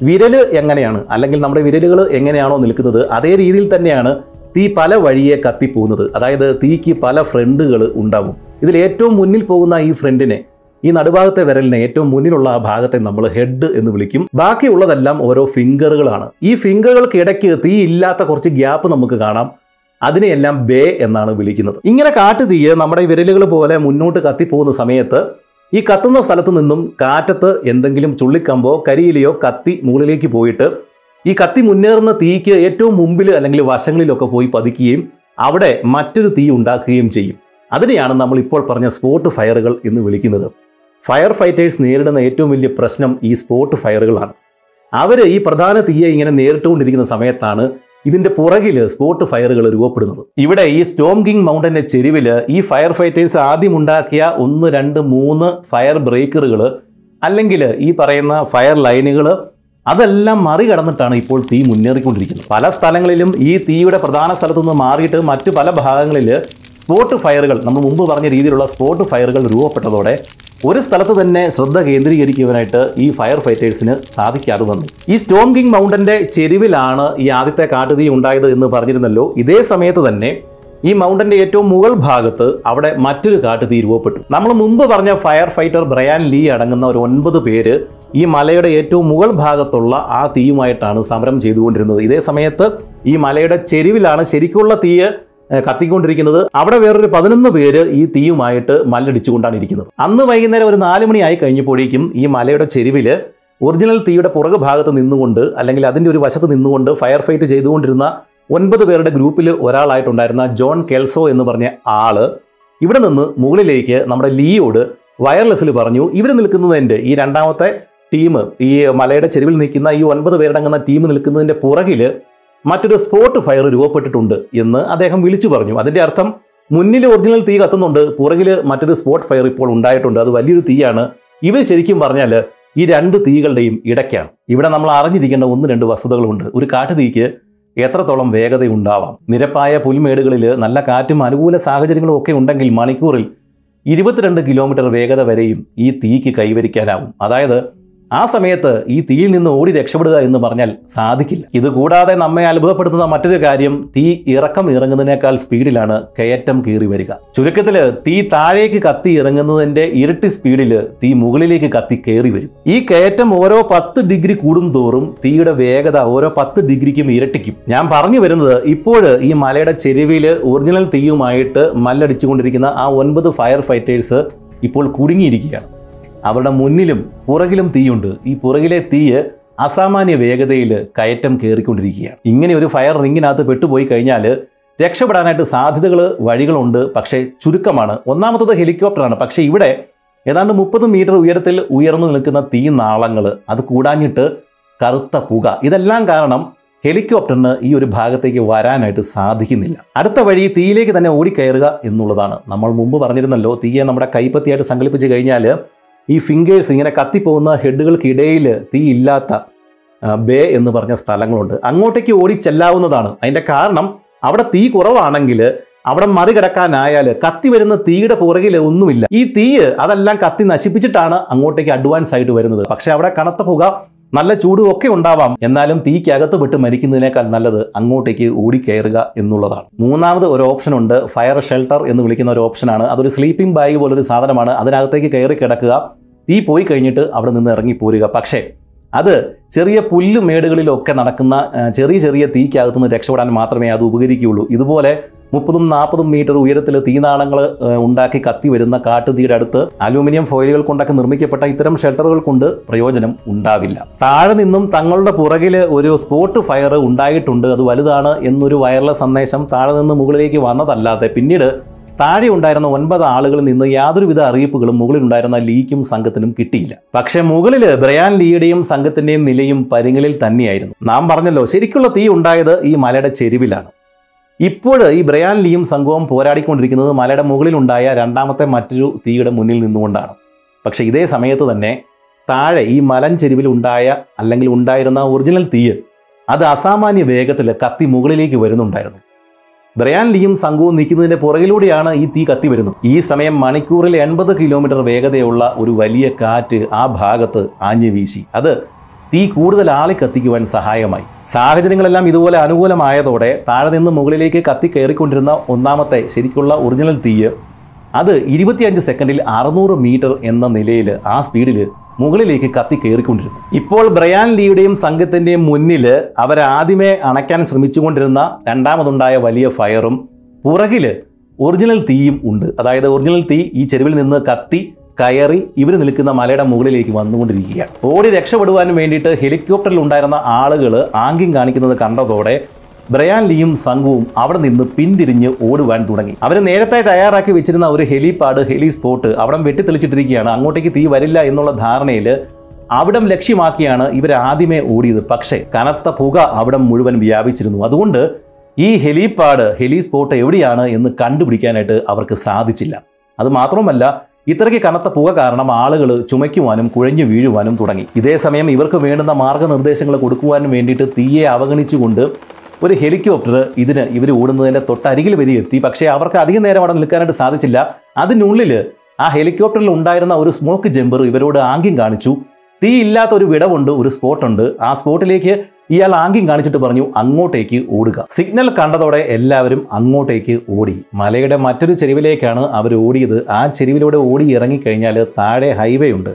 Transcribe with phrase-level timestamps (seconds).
[0.02, 1.04] വിരൽ എങ്ങനെയാണ്?
[1.10, 4.18] അല്ലെങ്കിൽ നമ്മുടെ വിരലുകൾ എങ്ങനെയാണോ നിൽക്കുന്നത് അതേ രീതിയിൽ തന്നെയാണ്
[4.56, 6.16] തീ പല വഴിയെ കത്തിപ്പോകുന്നത്.
[6.16, 8.36] അതായത് തീക്ക് പല ഫ്രണ്ടുകൾ ഉണ്ടാവും.
[8.62, 10.44] ഇതിൽ ഏറ്റവും മുന്നിൽ പോകുന്ന ഈ ഫ്രണ്ടിനെ
[10.84, 14.28] ഈ നടുഭാഗത്തെ വിരലിനെ ഏറ്റവും മുന്നിലുള്ള ആ ഭാഗത്തെ നമ്മൾ ഹെഡ് എന്ന് വിളിക്കും.
[14.34, 16.30] ബാക്കിയുള്ളതെല്ലാം ഓരോ ഫിംഗറുകളാണ്.
[16.42, 19.50] ഈ ഫിംഗറുകൾക്കിടയ്ക്ക് തീ ഇല്ലാത്ത കുറച്ച് ഗ്യാപ്പ് നമുക്ക് കാണാം.
[20.02, 21.74] അതിനെയെല്ലാം ബേ എന്നാണ് വിളിക്കുന്നത്.
[21.84, 25.26] ഇങ്ങനെ കാട്ടുതീയ് നമ്മുടെ വിരലുകൾ പോലെ മുന്നോട്ട് കത്തിപ്പോകുന്ന സമയത്ത്
[25.74, 30.85] ഈ കത്തുന്ന സ്ഥലത്ത് നിന്നും കാറ്റത്ത് എന്തെങ്കിലും ചുള്ളിക്കമ്പോ കരിയിലെയോ കത്തി മുകളിലേക്ക് പോയിട്ട്
[31.28, 35.00] ഈ കത്തി മുന്നേറുന്ന തീക്ക് ഏറ്റവും മുമ്പിൽ അല്ലെങ്കിൽ വശങ്ങളിലൊക്കെ പോയി പതിക്കുകയും
[35.46, 37.36] അവിടെ മറ്റൊരു തീ ഉണ്ടാക്കുകയും ചെയ്യും.
[37.70, 40.46] അതിനെയാണ് നമ്മൾ ഇപ്പോൾ പറഞ്ഞ സ്പോട്ട് ഫയറുകൾ എന്ന് വിളിക്കുന്നത്.
[41.04, 44.32] ഫയർ ഫൈറ്റേഴ്സ് നേരിടുന്ന ഏറ്റവും വലിയ പ്രശ്നം ഈ സ്പോട്ട് ഫയറുകളാണ്
[44.92, 47.64] അവർ ഈ പ്രധാന തീയെ ഇങ്ങനെ നേരിട്ടുകൊണ്ടിരിക്കുന്ന സമയത്താണ്
[48.08, 50.22] ഇതിന്റെ പുറകിൽ സ്പോട്ട് ഫയറുകൾ രൂപപ്പെടുന്നത്.
[50.44, 55.98] ഇവിടെ ഈ സ്റ്റോം കിങ് മൗണ്ടന്റെ ചെരുവിൽ ഈ ഫയർ ഫൈറ്റേഴ്സ് ആദ്യം ഉണ്ടാക്കിയ ഒന്ന് രണ്ട് മൂന്ന് ഫയർ
[56.08, 56.62] ബ്രേക്കറുകൾ
[57.22, 59.28] അല്ലെങ്കിൽ ഈ പറയുന്ന ഫയർ ലൈനുകൾ
[59.86, 62.46] അതെല്ലാം മറികടന്നിട്ടാണ് ഇപ്പോൾ തീ മുന്നേറിക്കൊണ്ടിരിക്കുന്നത്.
[62.54, 66.28] പല സ്ഥലങ്ങളിലും ഈ തീയുടെ പ്രധാന സ്ഥലത്തു നിന്ന് മാറിയിട്ട് മറ്റു പല ഭാഗങ്ങളിൽ
[66.80, 70.12] സ്പോട്ട് ഫയറുകൾ നമ്മൾ മുമ്പ് പറഞ്ഞ രീതിയിലുള്ള സ്പോട്ട് ഫയറുകൾ രൂപപ്പെട്ടതോടെ
[70.64, 74.86] ഒരു സ്ഥലത്ത് തന്നെ ശ്രദ്ധ കേന്ദ്രീകരിക്കുവാനായിട്ട് ഈ ഫയർ ഫൈറ്റേഴ്സിന് സാധിക്കാതെ വന്നു.
[75.08, 79.24] ഈ സ്റ്റോം കിങ് മൗണ്ടന്റെ ചെരുവിലാണ് ഈ ആദ്യത്തെ കാട്ടുതീ ഉണ്ടായത് എന്ന് പറഞ്ഞിരുന്നല്ലോ.
[79.36, 80.30] ഇതേ സമയത്ത് തന്നെ
[80.84, 86.22] ഈ മൗണ്ടന്റെ ഏറ്റവും മുകൾ ഭാഗത്ത് അവിടെ മറ്റൊരു കാട്ടുതീ രൂപപ്പെട്ടു നമ്മൾ മുമ്പ് പറഞ്ഞ ഫയർ ഫൈറ്റർ ബ്രയാൻ
[86.32, 87.74] ലീ അടങ്ങുന്ന ഒരു ഒൻപത് പേര്
[88.14, 92.02] ഈ മലയുടെ ഏറ്റവും മുകൾ ഭാഗത്തുള്ള ആ തീയുമായിട്ടാണ് സമരം ചെയ്തുകൊണ്ടിരുന്നത്.
[92.02, 92.66] ഇതേ സമയത്ത്
[93.06, 95.08] ഈ മലയുടെ ചെരുവിലാണ് ശരിക്കുള്ള തീയ്
[95.66, 96.46] കത്തിക്കൊണ്ടിരിക്കുന്നത്.
[96.54, 99.88] അവിടെ വേറൊരു പതിനൊന്ന് പേര് ഈ തീയുമായിട്ട് മല്ലടിച്ചുകൊണ്ടാണ് ഇരിക്കുന്നത്.
[99.98, 103.08] അന്ന് വൈകുന്നേരം ഒരു നാല് മണിയായി കഴിഞ്ഞപ്പോഴേക്കും ഈ മലയുടെ ചെരുവിൽ
[103.60, 108.06] ഒറിജിനൽ തീയുടെ പുറകു ഭാഗത്ത് നിന്നുകൊണ്ട് അല്ലെങ്കിൽ അതിന്റെ ഒരു വശത്ത് നിന്നുകൊണ്ട് ഫയർ ഫൈറ്റ് ചെയ്തുകൊണ്ടിരുന്ന
[108.50, 112.16] ഒൻപത് പേരുടെ ഗ്രൂപ്പിൽ ഒരാളായിട്ടുണ്ടായിരുന്ന ജോൺ കെൽസോ എന്ന് പറഞ്ഞ ആൾ
[112.80, 114.82] ഇവിടെ നിന്ന് മുകളിലേക്ക് നമ്മുടെ ലീയോട്
[115.20, 117.68] വയർലെസ്സിൽ പറഞ്ഞു ഇവർ നിൽക്കുന്നതിന്റെ ഈ രണ്ടാമത്തെ
[118.12, 122.00] ടീം ഈ മലയുടെ ചെരുവിൽ നിൽക്കുന്ന ഈ ഒൻപത് പേരടങ്ങുന്ന ടീം നിൽക്കുന്നതിന്റെ പുറകിൽ
[122.64, 125.74] മറ്റൊരു സ്പോട്ട് ഫയർ രൂപപ്പെട്ടിട്ടുണ്ട് എന്ന് അദ്ദേഹം വിളിച്ചു പറഞ്ഞു.
[125.78, 126.28] അതിന്റെ അർത്ഥം
[126.70, 131.02] മുന്നിൽ ഒറിജിനൽ തീ കത്തുന്നുണ്ട് പുറകിൽ മറ്റൊരു സ്പോട്ട് ഫയർ ഇപ്പോൾ ഉണ്ടായിട്ടുണ്ട് അത് വലിയൊരു തീയാണ്.
[131.42, 132.32] ഇവർ ശരിക്കും പറഞ്ഞാൽ
[132.76, 134.28] ഈ രണ്ട് തീകളുടെയും ഇടയ്ക്കാണ്.
[134.48, 136.44] ഇവിടെ നമ്മൾ അറിഞ്ഞിരിക്കേണ്ട ഒന്ന് രണ്ട് വസ്തുതകളുണ്ട്.
[136.54, 137.26] ഒരു കാട്ടുതീക്ക്
[137.76, 139.16] എത്രത്തോളം വേഗതയുണ്ടാവാം?
[139.30, 143.26] നിരപ്പായ പുൽമേടുകളിൽ നല്ല കാറ്റും അനുകൂല സാഹചര്യങ്ങളും ഒക്കെ ഉണ്ടെങ്കിൽ മണിക്കൂറിൽ
[143.86, 147.14] ഇരുപത്തിരണ്ട് കിലോമീറ്റർ വേഗത വരെയും ഈ തീക്ക് കൈവരിക്കാനാവും.
[147.22, 147.58] അതായത്
[148.12, 151.44] ആ സമയത്ത് ഈ തീയിൽ നിന്ന് ഓടി രക്ഷപ്പെടുക എന്ന് പറഞ്ഞാൽ സാധിക്കില്ല.
[151.54, 157.10] ഇതുകൂടാതെ നമ്മെ അത്ഭുതപ്പെടുത്തുന്ന മറ്റൊരു കാര്യം തീ ഇറക്കം ഇറങ്ങുന്നതിനേക്കാൾ സ്പീഡിലാണ് കയറ്റം കീറി വരിക.
[157.36, 162.50] ചുരുക്കത്തിൽ തീ താഴേക്ക് കത്തി ഇറങ്ങുന്നതിന്റെ ഇരട്ടി സ്പീഡിൽ തീ മുകളിലേക്ക് കത്തി കയറി വരും.
[162.66, 167.56] ഈ കയറ്റം ഓരോ പത്ത് ഡിഗ്രി കൂടും തോറും തീയുടെ വേഗത ഓരോ പത്ത് ഡിഗ്രിക്കും ഇരട്ടിക്കും.
[167.68, 174.24] ഞാൻ പറഞ്ഞു വരുന്നത് ഇപ്പോൾ ഈ മലയുടെ ചെരുവിൽ ഒറിജിനൽ തീയുമായിട്ട് മല്ലടിച്ചുകൊണ്ടിരിക്കുന്ന ആ ഒൻപത് ഫയർ ഫൈറ്റേഴ്സ്
[174.62, 175.75] ഇപ്പോൾ കുടുങ്ങിയിരിക്കുകയാണ്.
[176.26, 178.10] അവരുടെ മുന്നിലും പുറകിലും തീയുണ്ട്.
[178.26, 179.20] ഈ പുറകിലെ തീയ്
[179.60, 182.18] അസാമാന്യ വേഗതയിൽ കയറ്റം കയറിക്കൊണ്ടിരിക്കുകയാണ്.
[182.32, 184.24] ഇങ്ങനെ ഒരു ഫയർ റിങ്ങിനകത്ത് പെട്ടുപോയി കഴിഞ്ഞാൽ
[184.78, 187.94] രക്ഷപ്പെടാനായിട്ട് സാധ്യതകൾ വഴികളുണ്ട് പക്ഷേ ചുരുക്കമാണ്.
[188.06, 189.14] ഒന്നാമത്തത് ഹെലികോപ്റ്ററാണ്.
[189.14, 189.70] പക്ഷേ ഇവിടെ
[190.26, 194.24] ഏതാണ്ട് മുപ്പത് മീറ്റർ ഉയരത്തിൽ ഉയർന്നു നിൽക്കുന്ന തീ നാളങ്ങൾ അത് കൂടാഞ്ഞിട്ട്
[194.80, 195.46] കറുത്ത പുക.
[195.62, 196.40] ഇതെല്ലാം കാരണം
[196.84, 199.76] ഹെലികോപ്റ്ററിന് ഈ ഒരു ഭാഗത്തേക്ക് വരാനായിട്ട് സാധിക്കുന്നില്ല.
[199.96, 202.36] അടുത്ത വഴി തീയിലേക്ക് തന്നെ ഓടിക്കയറുക എന്നുള്ളതാണ്.
[202.48, 205.46] നമ്മൾ മുമ്പ് പറഞ്ഞിരുന്നല്ലോ തീയെ നമ്മുടെ കൈപ്പത്തിയായിട്ട് സങ്കല്പിച്ച് കഴിഞ്ഞാൽ
[206.10, 209.38] ഈ ഫിംഗേഴ്സ് ഇങ്ങനെ കത്തിപ്പോകുന്ന ഹെഡുകൾക്കിടയിൽ തീയില്ലാത്ത
[210.26, 211.54] ബേ എന്ന് പറഞ്ഞ സ്ഥലങ്ങളുണ്ട്.
[211.64, 213.10] അങ്ങോട്ടേക്ക് ഓടി ചെല്ലാവുന്നതാണ്.
[213.22, 213.86] അതിന്റെ കാരണം
[214.24, 215.40] അവിടെ തീ കുറവാണെങ്കിൽ
[215.86, 219.06] അവിടെ മറികടക്കാനായാൽ കത്തി വരുന്ന തീയുടെ പുറകിൽ ഒന്നുമില്ല.
[219.12, 219.46] ഈ തീ
[219.84, 222.62] അതെല്ലാം കത്തി നശിപ്പിച്ചിട്ടാണ് അങ്ങോട്ടേക്ക് അഡ്വാൻസ് ആയിട്ട് വരുന്നത്.
[222.70, 223.62] പക്ഷെ അവിടെ കനത്ത പുക
[224.14, 225.36] നല്ല ചൂടും ഒക്കെ ഉണ്ടാവാം.
[225.42, 229.64] എന്നാലും തീക്കകത്ത് വിട്ട് മരിക്കുന്നതിനേക്കാൾ നല്ലത് അങ്ങോട്ടേക്ക് ഓടിക്കയറുക എന്നുള്ളതാണ്.
[229.80, 234.50] മൂന്നാമത് ഒരു ഓപ്ഷൻ ഉണ്ട് ഫയർ ഷെൽട്ടർ എന്ന് വിളിക്കുന്ന ഒരു ഓപ്ഷനാണ് അതൊരു സ്ലീപ്പിംഗ് ബാഗ് പോലൊരു സാധനമാണ്.
[234.50, 235.90] അതിനകത്തേക്ക് കയറി കിടക്കുക.
[236.30, 238.10] തീ പോയി കഴിഞ്ഞിട്ട് അവിടെ നിന്ന് ഇറങ്ങി പോരുക.
[238.14, 238.50] പക്ഷേ
[238.94, 244.48] അത് ചെറിയ പുല്ല് മേടുകളിലൊക്കെ നടക്കുന്ന ചെറിയ ചെറിയ തീക്കകത്തുനിന്ന് രക്ഷപ്പെടാൻ മാത്രമേ അത് ഉപകരിക്കുകയുള്ളൂ.
[244.50, 245.02] ഇതുപോലെ
[245.34, 247.40] മുപ്പതും നാൽപ്പതും മീറ്റർ ഉയരത്തിൽ തീനാളങ്ങൾ
[247.86, 253.78] ഉണ്ടാക്കി കത്തി വരുന്ന കാട്ടുതീയുടെ അടുത്ത് അലൂമിനിയം ഫോയിലുകൾ കൊണ്ടൊക്കെ നിർമ്മിക്കപ്പെട്ട ഇത്തരം ഷെൽട്ടറുകൾ കൊണ്ട് പ്രയോജനം ഉണ്ടാവില്ല.
[254.02, 257.48] താഴെ നിന്നും തങ്ങളുടെ പുറകിൽ ഒരു സ്പോട്ട് ഫയർ ഉണ്ടായിട്ടുണ്ട്.
[257.54, 261.48] അത് വലുതാണ് എന്നൊരു വയർലെസ് സന്ദേശം താഴെ നിന്ന് മുകളിലേക്ക് വന്നതല്ലാതെ പിന്നീട്
[262.00, 266.74] താഴെ ഉണ്ടായിരുന്ന ഒൻപത് ആളുകളിൽ നിന്ന് യാതൊരുവിധ അറിയിപ്പുകളും മുകളിലുണ്ടായിരുന്ന ലീക്കും സംഘത്തിനും കിട്ടിയില്ല.
[266.96, 270.74] പക്ഷേ മുകളിൽ ബ്രയാൻ ലീയുടെയും സംഘത്തിന്റെയും നിലയും പരിങ്ങലിൽ തന്നെയായിരുന്നു.
[270.90, 273.70] നാം പറഞ്ഞല്ലോ ശരിക്കുള്ള തീ ഉണ്ടായത് ഈ മലയുടെ ചെരുവിലാണ്.
[274.40, 280.12] ഇപ്പോൾ ഈ ബ്രയാൻ ലീയും സംഘവും പോരാടിക്കൊണ്ടിരിക്കുന്നത് മലയുടെ മുകളിലുണ്ടായ രണ്ടാമത്തെ മറ്റൊരു തീയുടെ മുന്നിൽ നിന്നുകൊണ്ടാണ്.
[280.66, 281.70] പക്ഷെ ഇതേ സമയത്ത് തന്നെ
[282.30, 285.74] താഴെ ഈ മലഞ്ചെരുവിൽ ഉണ്ടായ അല്ലെങ്കിൽ ഉണ്ടായിരുന്ന ഒറിജിനൽ തീയ്
[286.28, 289.00] അത് അസാമാന്യ വേഗത്തിൽ കത്തി മുകളിലേക്ക് വരുന്നുണ്ടായിരുന്നു.
[289.76, 292.76] ബ്രയാൻ ലീയും സംഘവും നിൽക്കുന്നതിന്റെ പുറകിലൂടെയാണ് ഈ തീ കത്തി വരുന്നത്.
[292.84, 298.52] ഈ സമയം മണിക്കൂറിൽ എൺപത് കിലോമീറ്റർ വേഗതയുള്ള ഒരു വലിയ കാറ്റ് ആ ഭാഗത്ത് ആഞ്ഞു വീശി അത്
[299.12, 301.04] തീ കൂടുതൽ ആളി കത്തിക്കുവാൻ സഹായമായി.
[301.32, 307.30] സാഹചര്യങ്ങളെല്ലാം ഇതുപോലെ അനുകൂലമായതോടെ താഴെ നിന്ന് മുകളിലേക്ക് കത്തി കയറിക്കൊണ്ടിരുന്ന ഒന്നാമത്തെ ശരിക്കുള്ള ഒറിജിനൽ തീയ്
[307.94, 311.66] അത് ഇരുപത്തിയഞ്ച് സെക്കൻഡിൽ അറുന്നൂറ് മീറ്റർ എന്ന നിലയിൽ ആ സ്പീഡിൽ
[312.00, 313.38] മുകളിലേക്ക് കത്തി കയറിക്കൊണ്ടിരുന്നു.
[313.52, 315.86] ഇപ്പോൾ ബ്രയാൻ ലീയുടെയും സംഘത്തിന്റെയും മുന്നിൽ
[316.18, 320.08] അവരാദ്യമേ അണയ്ക്കാൻ ശ്രമിച്ചുകൊണ്ടിരുന്ന രണ്ടാമതുണ്ടായ വലിയ ഫയറും
[320.44, 320.96] പുറകിൽ
[321.40, 322.46] ഒറിജിനൽ തീയും ഉണ്ട്.
[322.60, 324.60] അതായത് ഒറിജിനൽ തീ ഈ ചെരുവിൽ നിന്ന് കത്തി
[325.00, 327.72] കയറി ഇവർ നിൽക്കുന്ന മലയുടെ മുകളിലേക്ക് വന്നുകൊണ്ടിരിക്കുകയാണ്.
[327.84, 332.40] ഓടി രക്ഷപ്പെടുവാനും വേണ്ടിയിട്ട് ഹെലികോപ്റ്ററിൽ ഉണ്ടായിരുന്ന ആളുകൾ ആംഗ്യം കാണിക്കുന്നത് കണ്ടതോടെ
[332.90, 336.16] ബ്രയാൻ ലിയും സംഘവും അവിടെ നിന്ന് പിന്തിരിഞ്ഞ് ഓടുവാൻ തുടങ്ങി.
[336.22, 340.30] അവർ നേരത്തെ തയ്യാറാക്കി വെച്ചിരുന്ന ഒരു ഹെലിപാഡ് ഹെലി സ്പോട്ട് അവിടം വെട്ടിത്തെളിച്ചിട്ടിരിക്കുകയാണ്.
[340.30, 342.20] അങ്ങോട്ടേക്ക് തീ വരില്ല എന്നുള്ള ധാരണയിൽ
[342.70, 345.06] അവിടം ലക്ഷ്യമാക്കിയാണ് ഇവർ ആദ്യമേ ഓടിയത്.
[345.10, 347.64] പക്ഷേ കനത്ത പുക അവിടം മുഴുവൻ വ്യാപിച്ചിരുന്നു.
[347.64, 348.10] അതുകൊണ്ട്
[348.58, 352.82] ഈ ഹെലിപാഡ് ഹെലി സ്പോട്ട് എവിടെയാണ് എന്ന് കണ്ടുപിടിക്കാനായിട്ട് അവർക്ക് സാധിച്ചില്ല.
[353.20, 357.84] അത് മാത്രമല്ല ഇത്രയ്ക്ക് കനത്ത പുക കാരണം ആളുകൾ ചുമയ്ക്കുവാനും കുഴഞ്ഞു വീഴുവാനും തുടങ്ങി.
[357.96, 362.02] ഇതേ സമയം ഇവർക്ക് വേണ്ടുന്ന മാർഗനിർദ്ദേശങ്ങൾ കൊടുക്കുവാനും വേണ്ടിയിട്ട് തീയെ അവഗണിച്ചുകൊണ്ട്
[362.64, 365.58] ഒരു ഹെലികോപ്റ്റർ ഇതിന് ഇവർ ഓടുന്നതിന്റെ തൊട്ടരികിൽ വരെ എത്തി.
[365.58, 367.58] പക്ഷേ അവർക്ക് അധികം നേരം അവിടെ നിൽക്കാനായിട്ട് സാധിച്ചില്ല.
[367.96, 368.52] അതിനുള്ളിൽ
[369.00, 372.16] ആ ഹെലികോപ്റ്ററിൽ ഉണ്ടായിരുന്ന ഒരു സ്മോക്ക് ജമ്പർ ഇവരോട് ആംഗ്യം കാണിച്ചു.
[372.62, 374.44] തീ ഇല്ലാത്ത ഒരു വിടവുണ്ട് ഒരു സ്പോട്ടുണ്ട്.
[374.60, 375.34] ആ സ്പോട്ടിലേക്ക്
[375.70, 378.06] ഇയാൾ ആംഗ്യം കാണിച്ചിട്ട് പറഞ്ഞു അങ്ങോട്ടേക്ക് ഓടുക.
[378.10, 380.84] സിഗ്നൽ കണ്ടതോടെ എല്ലാവരും അങ്ങോട്ടേക്ക് ഓടി.
[380.94, 383.28] മലയുടെ മറ്റൊരു ചെരുവിലേക്കാണ് അവർ ഓടിയത്.
[383.30, 386.12] ആ ചെരുവിലൂടെ ഓടി ഇറങ്ങിക്കഴിഞ്ഞാൽ താഴെ ഹൈവേ ഉണ്ട്.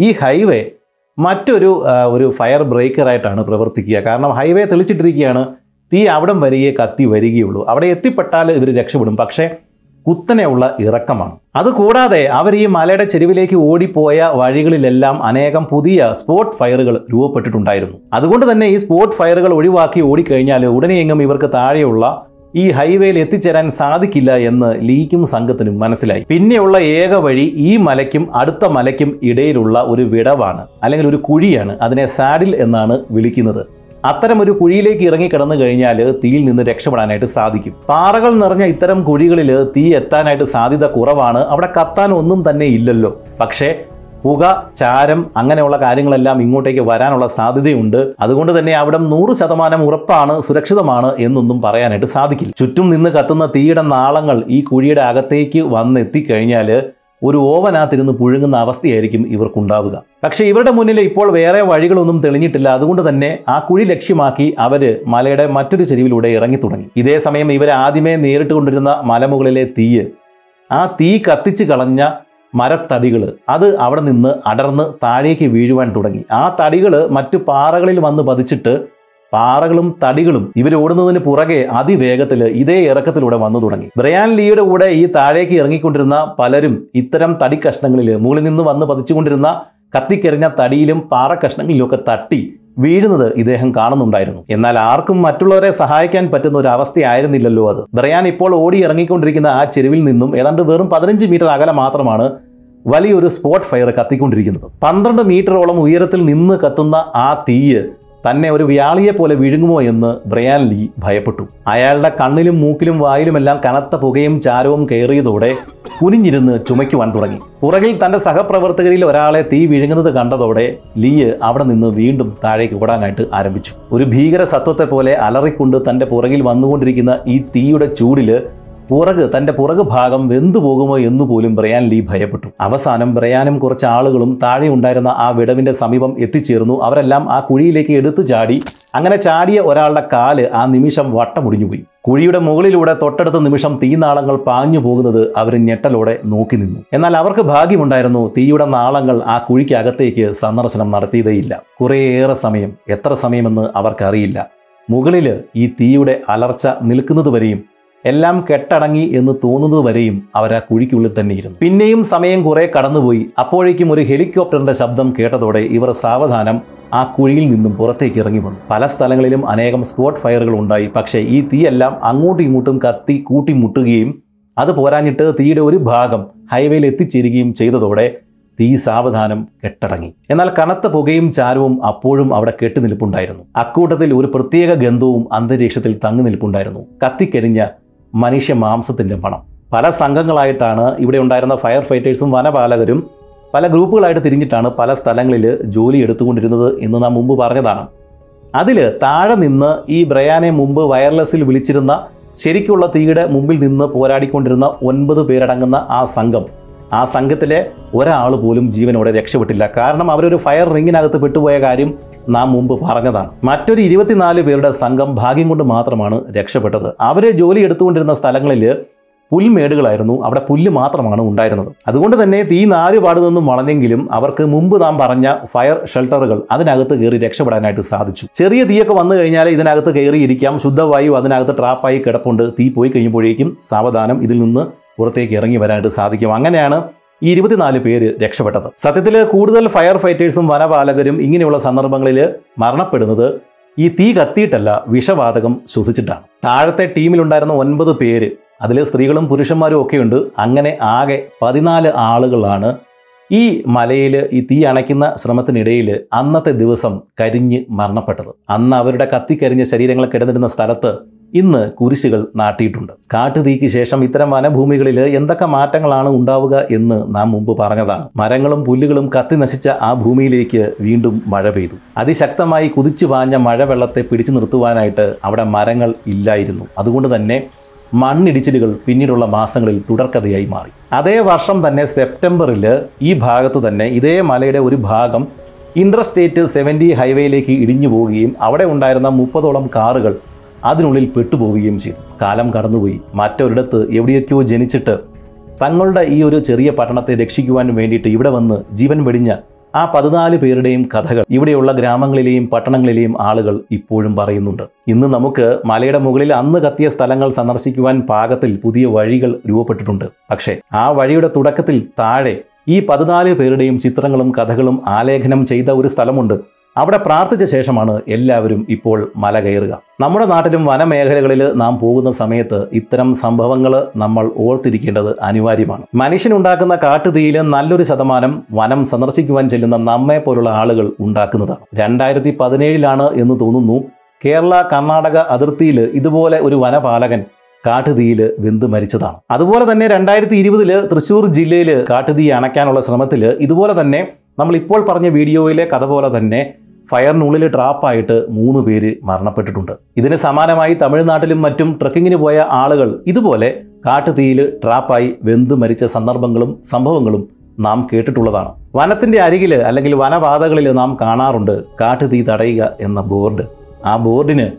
[0.00, 0.70] ഈ ഹൈവേ
[1.18, 3.98] മറ്റൊരു ഒരു ഫയർ ബ്രേക്കറായിട്ടാണ് പ്രവർത്തിക്കുക.
[3.98, 5.42] കാരണം ഹൈവേ തെളിച്ചിട്ടിരിക്കുകയാണ്.
[5.92, 7.66] തീ അവിടം വരികയെ കത്തി വരികയുള്ളൂ.
[7.68, 9.16] അവിടെ എത്തിപ്പെട്ടാൽ ഇവർ രക്ഷപ്പെടും.
[9.16, 9.50] പക്ഷേ
[10.06, 11.32] കുത്തനെയുള്ള ഇറക്കമാണ്.
[11.56, 17.98] അതുകൂടാതെ അവർ ഈ മലയുടെ ചെരുവിലേക്ക് ഓടിപ്പോയ വഴികളിലെല്ലാം അനേകം പുതിയ സ്പോട്ട് ഫയറുകൾ രൂപപ്പെട്ടിട്ടുണ്ടായിരുന്നു.
[18.12, 24.88] അതുകൊണ്ട് തന്നെ ഈ സ്പോട്ട് ഫയറുകൾ ഒഴിവാക്കി ഓടിക്കഴിഞ്ഞാൽ ഉടനെയെങ്കിലും ഇവർക്ക് താഴെയുള്ള ഈ ഹൈവേയിൽ എത്തിച്ചേരാൻ സാധിക്കില്ല എന്ന്
[24.88, 26.26] ലീക്കും സംഘത്തിനും മനസ്സിലായി.
[26.28, 32.56] പിന്നെയുള്ള ഏക വഴി ഈ മലയ്ക്കും അടുത്ത മലയ്ക്കും ഇടയിലുള്ള ഒരു വിടവാണ് അല്ലെങ്കിൽ ഒരു കുഴിയാണ് അതിനെ സാഡിൽ
[32.56, 33.66] എന്നാണ് വിളിക്കുന്നത്.
[34.04, 37.74] അത്തരം ഒരു കുഴിയിലേക്ക് ഇറങ്ങി കിടന്നു കഴിഞ്ഞാൽ തീയിൽ നിന്ന് രക്ഷപ്പെടാനായിട്ട് സാധിക്കും.
[37.88, 41.38] പാറകൾ നിറഞ്ഞ ഇത്തരം കുഴികളിൽ തീ എത്താനായിട്ട് സാധ്യത കുറവാണ്.
[41.38, 43.20] അവിടെ കത്താൻ ഒന്നും തന്നെ ഇല്ലല്ലോ.
[43.40, 43.74] പക്ഷേ
[44.24, 48.14] പുക ചാരം അങ്ങനെയുള്ള കാര്യങ്ങളെല്ലാം ഇങ്ങോട്ടേക്ക് വരാനുള്ള സാധ്യതയുണ്ട്.
[48.20, 52.52] അതുകൊണ്ട് തന്നെ അവിടെ നൂറ് ശതമാനം ഉറപ്പാണ് സുരക്ഷിതമാണ് എന്നൊന്നും പറയാനായിട്ട് സാധിക്കില്ല.
[52.58, 56.82] ചുറ്റും നിന്ന് കത്തുന്ന തീയുടെ നാളങ്ങൾ ഈ കുഴിയുടെ അകത്തേക്ക് വന്നെത്തിക്കഴിഞ്ഞാൽ
[57.24, 60.02] ഒരു ഓവനകത്തിരുന്ന് പുഴുങ്ങുന്ന അവസ്ഥയായിരിക്കും ഇവർക്കുണ്ടാവുക.
[60.24, 62.68] പക്ഷേ ഇവരുടെ മുന്നിൽ ഇപ്പോൾ വേറെ വഴികളൊന്നും തെളിഞ്ഞിട്ടില്ല.
[62.68, 68.16] അതുകൊണ്ട് തന്നെ ആ കുഴി ലക്ഷ്യമാക്കി അവർ മലയുടെ മറ്റൊരു ചെരിവിലൂടെ ഇറങ്ങി തുടങ്ങി ഇതേ സമയം ഇവർ ആദ്യമേ
[68.16, 70.04] നേരിട്ട് കൊണ്ടിരുന്ന മലമുകളിലെ തീയ്.
[70.72, 72.10] ആ തീ കത്തിച്ച് കളഞ്ഞ
[72.54, 76.24] മരത്തടികൾ അത് അവിടെ നിന്ന് അടർന്ന് താഴേക്ക് വീഴുവാൻ തുടങ്ങി.
[76.32, 78.93] ആ തടികൾ മറ്റു പാറകളിൽ വന്ന് പതിച്ചിട്ട്
[79.34, 83.88] പാറകളും തടികളും ഇവരോടുന്നതിന് പുറകെ അതിവേഗത്തിൽ ഇതേ ഇറക്കത്തിലൂടെ വന്നു തുടങ്ങി.
[84.00, 89.48] ബ്രയാൻ ലീയുടെ കൂടെ ഈ താഴേക്ക് ഇറങ്ങിക്കൊണ്ടിരുന്ന പലരും ഇത്തരം തടി കഷ്ണങ്ങളിൽ മുകളിൽ നിന്ന് വന്ന് പതിച്ചുകൊണ്ടിരുന്ന
[89.96, 92.38] കത്തിക്കെറിഞ്ഞ തടിയിലും പാറ കഷ്ണങ്ങളിലുമൊക്കെ തട്ടി
[92.78, 94.40] വീഴുന്നത് ഇദ്ദേഹം കാണുന്നുണ്ടായിരുന്നു.
[94.50, 97.82] എന്നാൽ ആർക്കും മറ്റുള്ളവരെ സഹായിക്കാൻ പറ്റുന്ന ഒരു അവസ്ഥയായിരുന്നില്ലല്ലോ അത്.
[97.94, 102.26] ബ്രയാൻ ഇപ്പോൾ ഓടി ഇറങ്ങിക്കൊണ്ടിരിക്കുന്ന ആ ചെരുവിൽ നിന്നും ഏതാണ്ട് വെറും പതിനഞ്ച് മീറ്റർ അകലെ മാത്രമാണ്
[102.86, 104.66] വലിയൊരു സ്പോട്ട് ഫയർ കത്തിക്കൊണ്ടിരിക്കുന്നത്.
[104.82, 107.82] പന്ത്രണ്ട് മീറ്ററോളം ഉയരത്തിൽ നിന്ന് കത്തുന്ന ആ തീയ്
[108.30, 111.48] തന്നെ ഒരു വ്യാളിയെ പോലെ വിഴുങ്ങുമോ എന്ന് ബ്രയാൻ ലീ ഭയപ്പെട്ടു.
[111.66, 115.54] അയാളുടെ കണ്ണിലും മൂക്കിലും വായിലുമെല്ലാം കനത്ത പുകയും ചാരവും കയറിയതോടെ
[116.02, 117.38] കുനിഞ്ഞിരുന്ന് ചുമയ്ക്കുവാൻ തുടങ്ങി.
[117.62, 123.72] പുറകിൽ തന്റെ സഹപ്രവർത്തകരിൽ ഒരാളെ തീ വിഴുങ്ങുന്നത് കണ്ടതോടെ ലീയ് അവിടെ നിന്ന് വീണ്ടും താഴേക്ക് ഓടാനായിട്ട് ആരംഭിച്ചു.
[123.92, 128.40] ഒരു ഭീകര സത്വത്തെ പോലെ അലറിക്കൊണ്ട് തന്റെ പുറകിൽ വന്നുകൊണ്ടിരിക്കുന്ന ഈ തീയുടെ ചൂടിൽ
[128.88, 132.48] പുറക് തന്റെ പുറക് ഭാഗം വെന്തു പോകുമോ എന്ന് പോലും ബ്രയാൻ ലീ ഭയപ്പെട്ടു.
[132.60, 136.82] അവസാനം ബ്രയാനും കുറച്ച് ആളുകളും താഴെ ഉണ്ടായിരുന്ന ആ വിടവിന്റെ സമീപം എത്തിച്ചേർന്നു.
[136.82, 138.62] അവരെല്ലാം ആ കുഴിയിലേക്ക് എടുത്തു ചാടി.
[138.94, 141.84] അങ്ങനെ ചാടിയ ഒരാളുടെ കാൽ ആ നിമിഷം വട്ടമുടിഞ്ഞുപോയി.
[142.08, 146.80] കുഴിയുടെ മുകളിലൂടെ തൊട്ടടുത്ത നിമിഷം തീനാളങ്ങൾ പാഞ്ഞു പോകുന്നത് അവർ ഞെട്ടലോടെ നോക്കി നിന്നു.
[146.92, 151.62] എന്നാൽ അവർക്ക് ഭാഗ്യമുണ്ടായിരുന്നു തീയുടെ നാളങ്ങൾ ആ കുഴിക്കകത്തേക്ക് സന്ദർശനം നടത്തിയതേയില്ല.
[151.80, 152.72] കുറേയേറെ സമയം.
[152.88, 154.50] എത്ര സമയമെന്ന് അവർക്കറിയില്ല.
[154.90, 157.73] മുകളിൽ ഈ തീയുടെ അലർച്ച നിൽക്കുന്നതുവരെയും
[158.04, 161.56] എല്ലാം കെട്ടടങ്ങി എന്ന് തോന്നുന്നത് വരെയും അവർ ആ കുഴിക്കുള്ളിൽ തന്നെ ഇരുന്നു.
[161.60, 163.26] പിന്നെയും സമയം കുറെ കടന്നുപോയി.
[163.38, 166.60] അപ്പോഴേക്കും ഒരു ഹെലികോപ്റ്ററിന്റെ ശബ്ദം കേട്ടതോടെ ഇവർ സാവധാനം
[166.94, 168.58] ആ കുഴിയിൽ നിന്നും പുറത്തേക്ക് ഇറങ്ങി വന്നു.
[168.70, 170.86] പല സ്ഥലങ്ങളിലും അനേകം സ്പോട്ട് ഫയറുകൾ ഉണ്ടായി.
[170.86, 174.22] പക്ഷേ ഈ തീയെല്ലാം അങ്ങോട്ടും ഇങ്ങോട്ടും കത്തി കൂട്ടിമുട്ടുകയും
[174.58, 178.16] അത് പോരാഞ്ഞിട്ട് തീയുടെ ഒരു ഭാഗം ഹൈവേയിൽ എത്തിച്ചേരുകയും ചെയ്തതോടെ
[178.60, 180.14] തീ സാവധാനം കെട്ടടങ്ങി.
[180.30, 183.44] എന്നാൽ കനത്ത പുകയും ചാരവും അപ്പോഴും അവിടെ കെട്ടുനിൽപ്പുണ്ടായിരുന്നു.
[183.56, 187.66] അക്കൂട്ടത്തിൽ ഒരു പ്രത്യേക ഗന്ധവും അന്തരീക്ഷത്തിൽ തങ്ങി നിൽപ്പുണ്ടായിരുന്നു കത്തിക്കരിഞ്ഞ
[188.14, 193.10] മനുഷ്യ മാംസത്തിന്റെ മണം പല സംഘങ്ങളായിട്ടാണ് ഇവിടെ ഉണ്ടായിരുന്ന ഫയർ ഫൈറ്റേഴ്സും വനപാലകരും
[193.54, 197.86] പല ഗ്രൂപ്പുകളായിട്ട് തിരിഞ്ഞിട്ടാണ് പല സ്ഥലങ്ങളിൽ ജോലി എടുത്തുകൊണ്ടിരുന്നത് എന്ന് നാം മുമ്പ് പറഞ്ഞതാണ്.
[198.54, 201.92] അതിൽ താഴെ നിന്ന് ഈ ബ്രയാനെ മുമ്പ് വയർലെസ്സിൽ വിളിച്ചിരുന്ന
[202.36, 206.46] ശരിക്കുള്ള തീയുടെ മുമ്പിൽ നിന്ന് പോരാടിക്കൊണ്ടിരുന്ന ഒൻപത് പേരടങ്ങുന്ന ആ സംഘം.
[206.92, 209.70] ആ സംഘത്തിലെ ഒരാൾ പോലും ജീവനോടെ രക്ഷപ്പെട്ടില്ല.
[209.76, 211.94] കാരണം അവരൊരു ഫയർ റിങ്ങിനകത്ത് പെട്ടുപോയ കാര്യം
[212.28, 213.30] നാം മുമ്പ് പറഞ്ഞതാണ്.
[213.44, 216.94] മറ്റൊരു ഇരുപത്തിനാല് പേരുടെ സംഘം ഭാഗ്യം കൊണ്ട് മാത്രമാണ് രക്ഷപ്പെട്ടത്.
[217.00, 218.76] അവരെ ജോലി എടുത്തുകൊണ്ടിരുന്ന സ്ഥലങ്ങളിൽ
[219.32, 220.24] പുൽമേടുകളായിരുന്നു.
[220.24, 221.68] അവിടെ പുല്ല് മാത്രമാണ് ഉണ്ടായിരുന്നത്.
[221.88, 227.80] അതുകൊണ്ട് തന്നെ തീ നാലുപാട് നിന്നും വളഞ്ഞെങ്കിലും അവർക്ക് മുമ്പ് നാം പറഞ്ഞ ഫയർ ഷെൽട്ടറുകൾ അതിനകത്ത് കയറി രക്ഷപ്പെടാനായിട്ട്
[227.80, 228.26] സാധിച്ചു.
[228.34, 230.58] ചെറിയ തീയൊക്കെ വന്നു കഴിഞ്ഞാൽ ഇതിനകത്ത് കയറിയിരിക്കാം.
[230.58, 232.52] ശുദ്ധവായു അതിനകത്ത് ട്രാപ്പായി കിടപ്പുണ്ട്.
[232.60, 234.66] തീ പോയി കഴിയുമ്പോഴേക്കും സാവധാനം ഇതിൽ നിന്ന്
[234.98, 236.34] പുറത്തേക്ക് ഇറങ്ങി വരാനായിട്ട് സാധിക്കും.
[236.34, 236.82] അങ്ങനെയാണ്
[237.22, 238.72] ഈ ഇരുപത്തിനാല് പേര് രക്ഷപ്പെട്ടത്.
[238.82, 243.40] സത്യത്തിൽ കൂടുതൽ ഫയർ ഫൈറ്റേഴ്സും വനപാലകരും ഇങ്ങനെയുള്ള സന്ദർഭങ്ങളിൽ മരണപ്പെടുന്നത്
[243.78, 246.22] ഈ തീ കത്തിയിട്ടല്ല വിഷവാതകം ശ്വസിച്ചിട്ടാണ്.
[246.44, 248.30] താഴത്തെ ടീമിലുണ്ടായിരുന്ന ഒൻപത് പേര്
[248.62, 250.16] അതിൽ സ്ത്രീകളും പുരുഷന്മാരും ഒക്കെയുണ്ട്.
[250.38, 252.78] അങ്ങനെ ആകെ പതിനാല് ആളുകളാണ്
[253.32, 258.34] ഈ മലയിൽ ഈ തീ അണയ്ക്കുന്ന ശ്രമത്തിനിടയിൽ അന്നത്തെ ദിവസം കരിഞ്ഞ് മരണപ്പെട്ടത്.
[258.50, 262.92] അന്ന് അവരുടെ കത്തിക്കരിഞ്ഞ ശരീരങ്ങൾ കിടന്നിരുന്ന സ്ഥലത്ത് ഇന്ന് കുരിശുകൾ നാട്ടിയിട്ടുണ്ട്.
[263.12, 268.04] കാട്ടുതീക്ക് ശേഷം ഇത്തരം വനഭൂമികളിൽ എന്തൊക്കെ മാറ്റങ്ങളാണ് ഉണ്ടാവുക എന്ന് നാം മുമ്പ് പറഞ്ഞതാണ്.
[268.20, 271.76] മരങ്ങളും പുല്ലുകളും കത്തി നശിച്ച ആ ഭൂമിയിലേക്ക് വീണ്ടും മഴ പെയ്തു.
[272.02, 276.66] അതിശക്തമായി കുതിച്ചു പാഞ്ഞ മഴവെള്ളത്തെ പിടിച്ചു നിർത്തുവാനായിട്ട് അവിടെ മരങ്ങൾ ഇല്ലായിരുന്നു.
[276.82, 277.38] അതുകൊണ്ട് തന്നെ
[278.02, 280.70] മണ്ണിടിച്ചിലുകൾ പിന്നീടുള്ള മാസങ്ങളിൽ തുടർക്കഥയായി മാറി.
[280.98, 282.64] അതേ വർഷം തന്നെ സെപ്റ്റംബറിൽ
[283.08, 285.24] ഈ ഭാഗത്ത് തന്നെ ഇതേ മലയുടെ ഒരു ഭാഗം
[285.82, 290.14] ഇൻട്രസ്റ്റേറ്റ് സെവന്റി ഹൈവേയിലേക്ക് ഇടിഞ്ഞു പോവുകയും അവിടെ ഉണ്ടായിരുന്ന മുപ്പതോളം കാറുകൾ
[290.64, 291.96] അതിനുള്ളിൽ പെട്ടുപോവുകയും ചെയ്തു.
[292.22, 293.00] കാലം കടന്നുപോയി.
[293.14, 294.98] മറ്റൊരിടത്ത് എവിടെയൊക്കെയോ ജനിച്ചിട്ട്
[295.62, 299.36] തങ്ങളുടെ ഈ ഒരു ചെറിയ പട്ടണത്തെ രക്ഷിക്കുവാൻ വേണ്ടിയിട്ട് ഇവിടെ വന്ന് ജീവൻ വെടിഞ്ഞ
[299.74, 304.62] ആ പതിനാല് പേരുടെയും കഥകൾ ഇവിടെയുള്ള ഗ്രാമങ്ങളിലെയും പട്ടണങ്ങളിലെയും ആളുകൾ ഇപ്പോഴും പറയുന്നുണ്ട്.
[304.88, 310.04] ഇന്ന് നമുക്ക് മലയുടെ മുകളിൽ അന്ന് കത്തിയ സ്ഥലങ്ങൾ സന്ദർശിക്കുവാൻ പാകത്തിൽ പുതിയ വഴികൾ രൂപപ്പെട്ടിട്ടുണ്ട്.
[310.30, 316.53] പക്ഷേ ആ വഴിയുടെ തുടക്കത്തിൽ താഴെ ഈ പതിനാല് പേരുടെയും ചിത്രങ്ങളും കഥകളും ആലേഖനം ചെയ്ത ഒരു സ്ഥലമുണ്ട്.
[316.80, 319.74] അവിടെ പ്രാർത്ഥിച്ച ശേഷമാണ് എല്ലാവരും ഇപ്പോൾ മല കയറുക.
[320.02, 325.84] നമ്മുടെ നാട്ടിലും വനമേഖലകളിൽ നാം പോകുന്ന സമയത്ത് ഇത്തരം സംഭവങ്ങൾ നമ്മൾ ഓർത്തിരിക്കേണ്ടത് അനിവാര്യമാണ്.
[326.02, 331.62] മനുഷ്യനുണ്ടാക്കുന്ന കാട്ടുതീയിൽ നല്ലൊരു ശതമാനം വനം സന്ദർശിക്കുവാൻ ചെല്ലുന്ന നമ്മെ പോലുള്ള ആളുകൾ ഉണ്ടാക്കുന്നതാണ്.
[331.82, 333.78] രണ്ടായിരത്തി പതിനേഴിലാണ് എന്ന് തോന്നുന്നു
[334.22, 337.22] കേരള കർണാടക അതിർത്തിയിൽ ഇതുപോലെ ഒരു വനപാലകൻ
[337.64, 339.16] കാട്ടുതീയിൽ വെന്ത് മരിച്ചതാണ്.
[339.34, 344.00] അതുപോലെ തന്നെ രണ്ടായിരത്തി ഇരുപതിൽ തൃശ്ശൂർ ജില്ലയിൽ കാട്ടുതീ അണയ്ക്കാനുള്ള ശ്രമത്തിൽ ഇതുപോലെ തന്നെ
[344.40, 346.40] നമ്മൾ ഇപ്പോൾ പറഞ്ഞ വീഡിയോയിലെ കഥ പോലെ തന്നെ
[346.90, 349.72] ഫയറിനുള്ളിൽ ട്രാപ്പായിട്ട് മൂന്ന് പേര് മരണപ്പെട്ടിട്ടുണ്ട്.
[349.96, 357.28] ഇതിന് സമാനമായി തമിഴ്നാട്ടിലും മറ്റും ട്രക്കിങ്ങിന് പോയ ആളുകൾ ഇതുപോലെ കാട്ടുതീയിൽ ട്രാപ്പായി വെന്തു മരിച്ച സന്ദർഭങ്ങളും സംഭവങ്ങളും
[357.60, 358.52] നാം കേട്ടിട്ടുള്ളതാണ്.
[358.74, 363.42] വനത്തിന്റെ അരികിൽ അല്ലെങ്കിൽ വനപാതകളിൽ നാം കാണാറുണ്ട് കാട്ടുതീ തടയുക എന്ന ബോർഡ്.
[363.86, 364.50] ആ ബോർഡിന്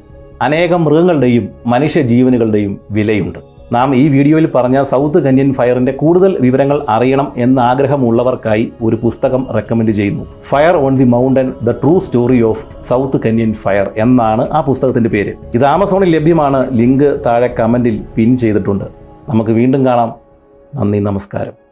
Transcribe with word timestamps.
അനേകം 0.41 0.83
മൃഗങ്ങളുടെയും 0.83 1.49
മനുഷ്യ 1.65 2.01
ജീവനുകളുടെയും 2.01 2.79
വിലയുണ്ട്. 2.91 3.54
നാം 3.71 3.95
ഈ 3.95 4.08
വീഡിയോയിൽ 4.08 4.49
പറഞ്ഞ 4.56 4.84
സൗത്ത് 4.84 5.23
കന്യൻ 5.23 5.54
ഫയറിന്റെ 5.54 5.91
കൂടുതൽ 5.91 6.38
വിവരങ്ങൾ 6.39 6.86
അറിയണം 6.89 7.32
എന്ന 7.38 7.60
ആഗ്രഹമുള്ളവർക്കായി 7.60 8.71
ഒരു 8.82 8.95
പുസ്തകം 8.95 9.47
റെക്കമെൻഡ് 9.54 9.91
ചെയ്യുന്നു. 9.91 10.25
Fire 10.49 10.75
on 10.75 10.97
the 10.97 11.04
mountain 11.04 11.54
the 11.63 11.71
true 11.71 11.99
story 11.99 12.41
of 12.41 12.65
South 12.84 13.19
Canyon 13.25 13.54
fire 13.54 13.91
എന്നാണ് 13.97 14.49
ആ 14.49 14.62
പുസ്തകത്തിന്റെ 14.62 15.10
പേര്. 15.10 15.34
ഇത് 15.54 15.65
ആമസോണിൽ 15.65 16.15
ലഭ്യമാണ്. 16.15 16.73
ലിങ്ക് 16.73 17.21
താഴെ 17.25 17.47
കമന്റിൽ 17.47 18.06
പിൻ 18.15 18.38
ചെയ്തിട്ടുണ്ട്. 18.38 18.86
നമുക്ക് 19.30 19.51
വീണ്ടും 19.51 19.86
കാണാം. 19.86 20.15
നന്ദി 20.75 20.99
നമസ്കാരം. 20.99 21.64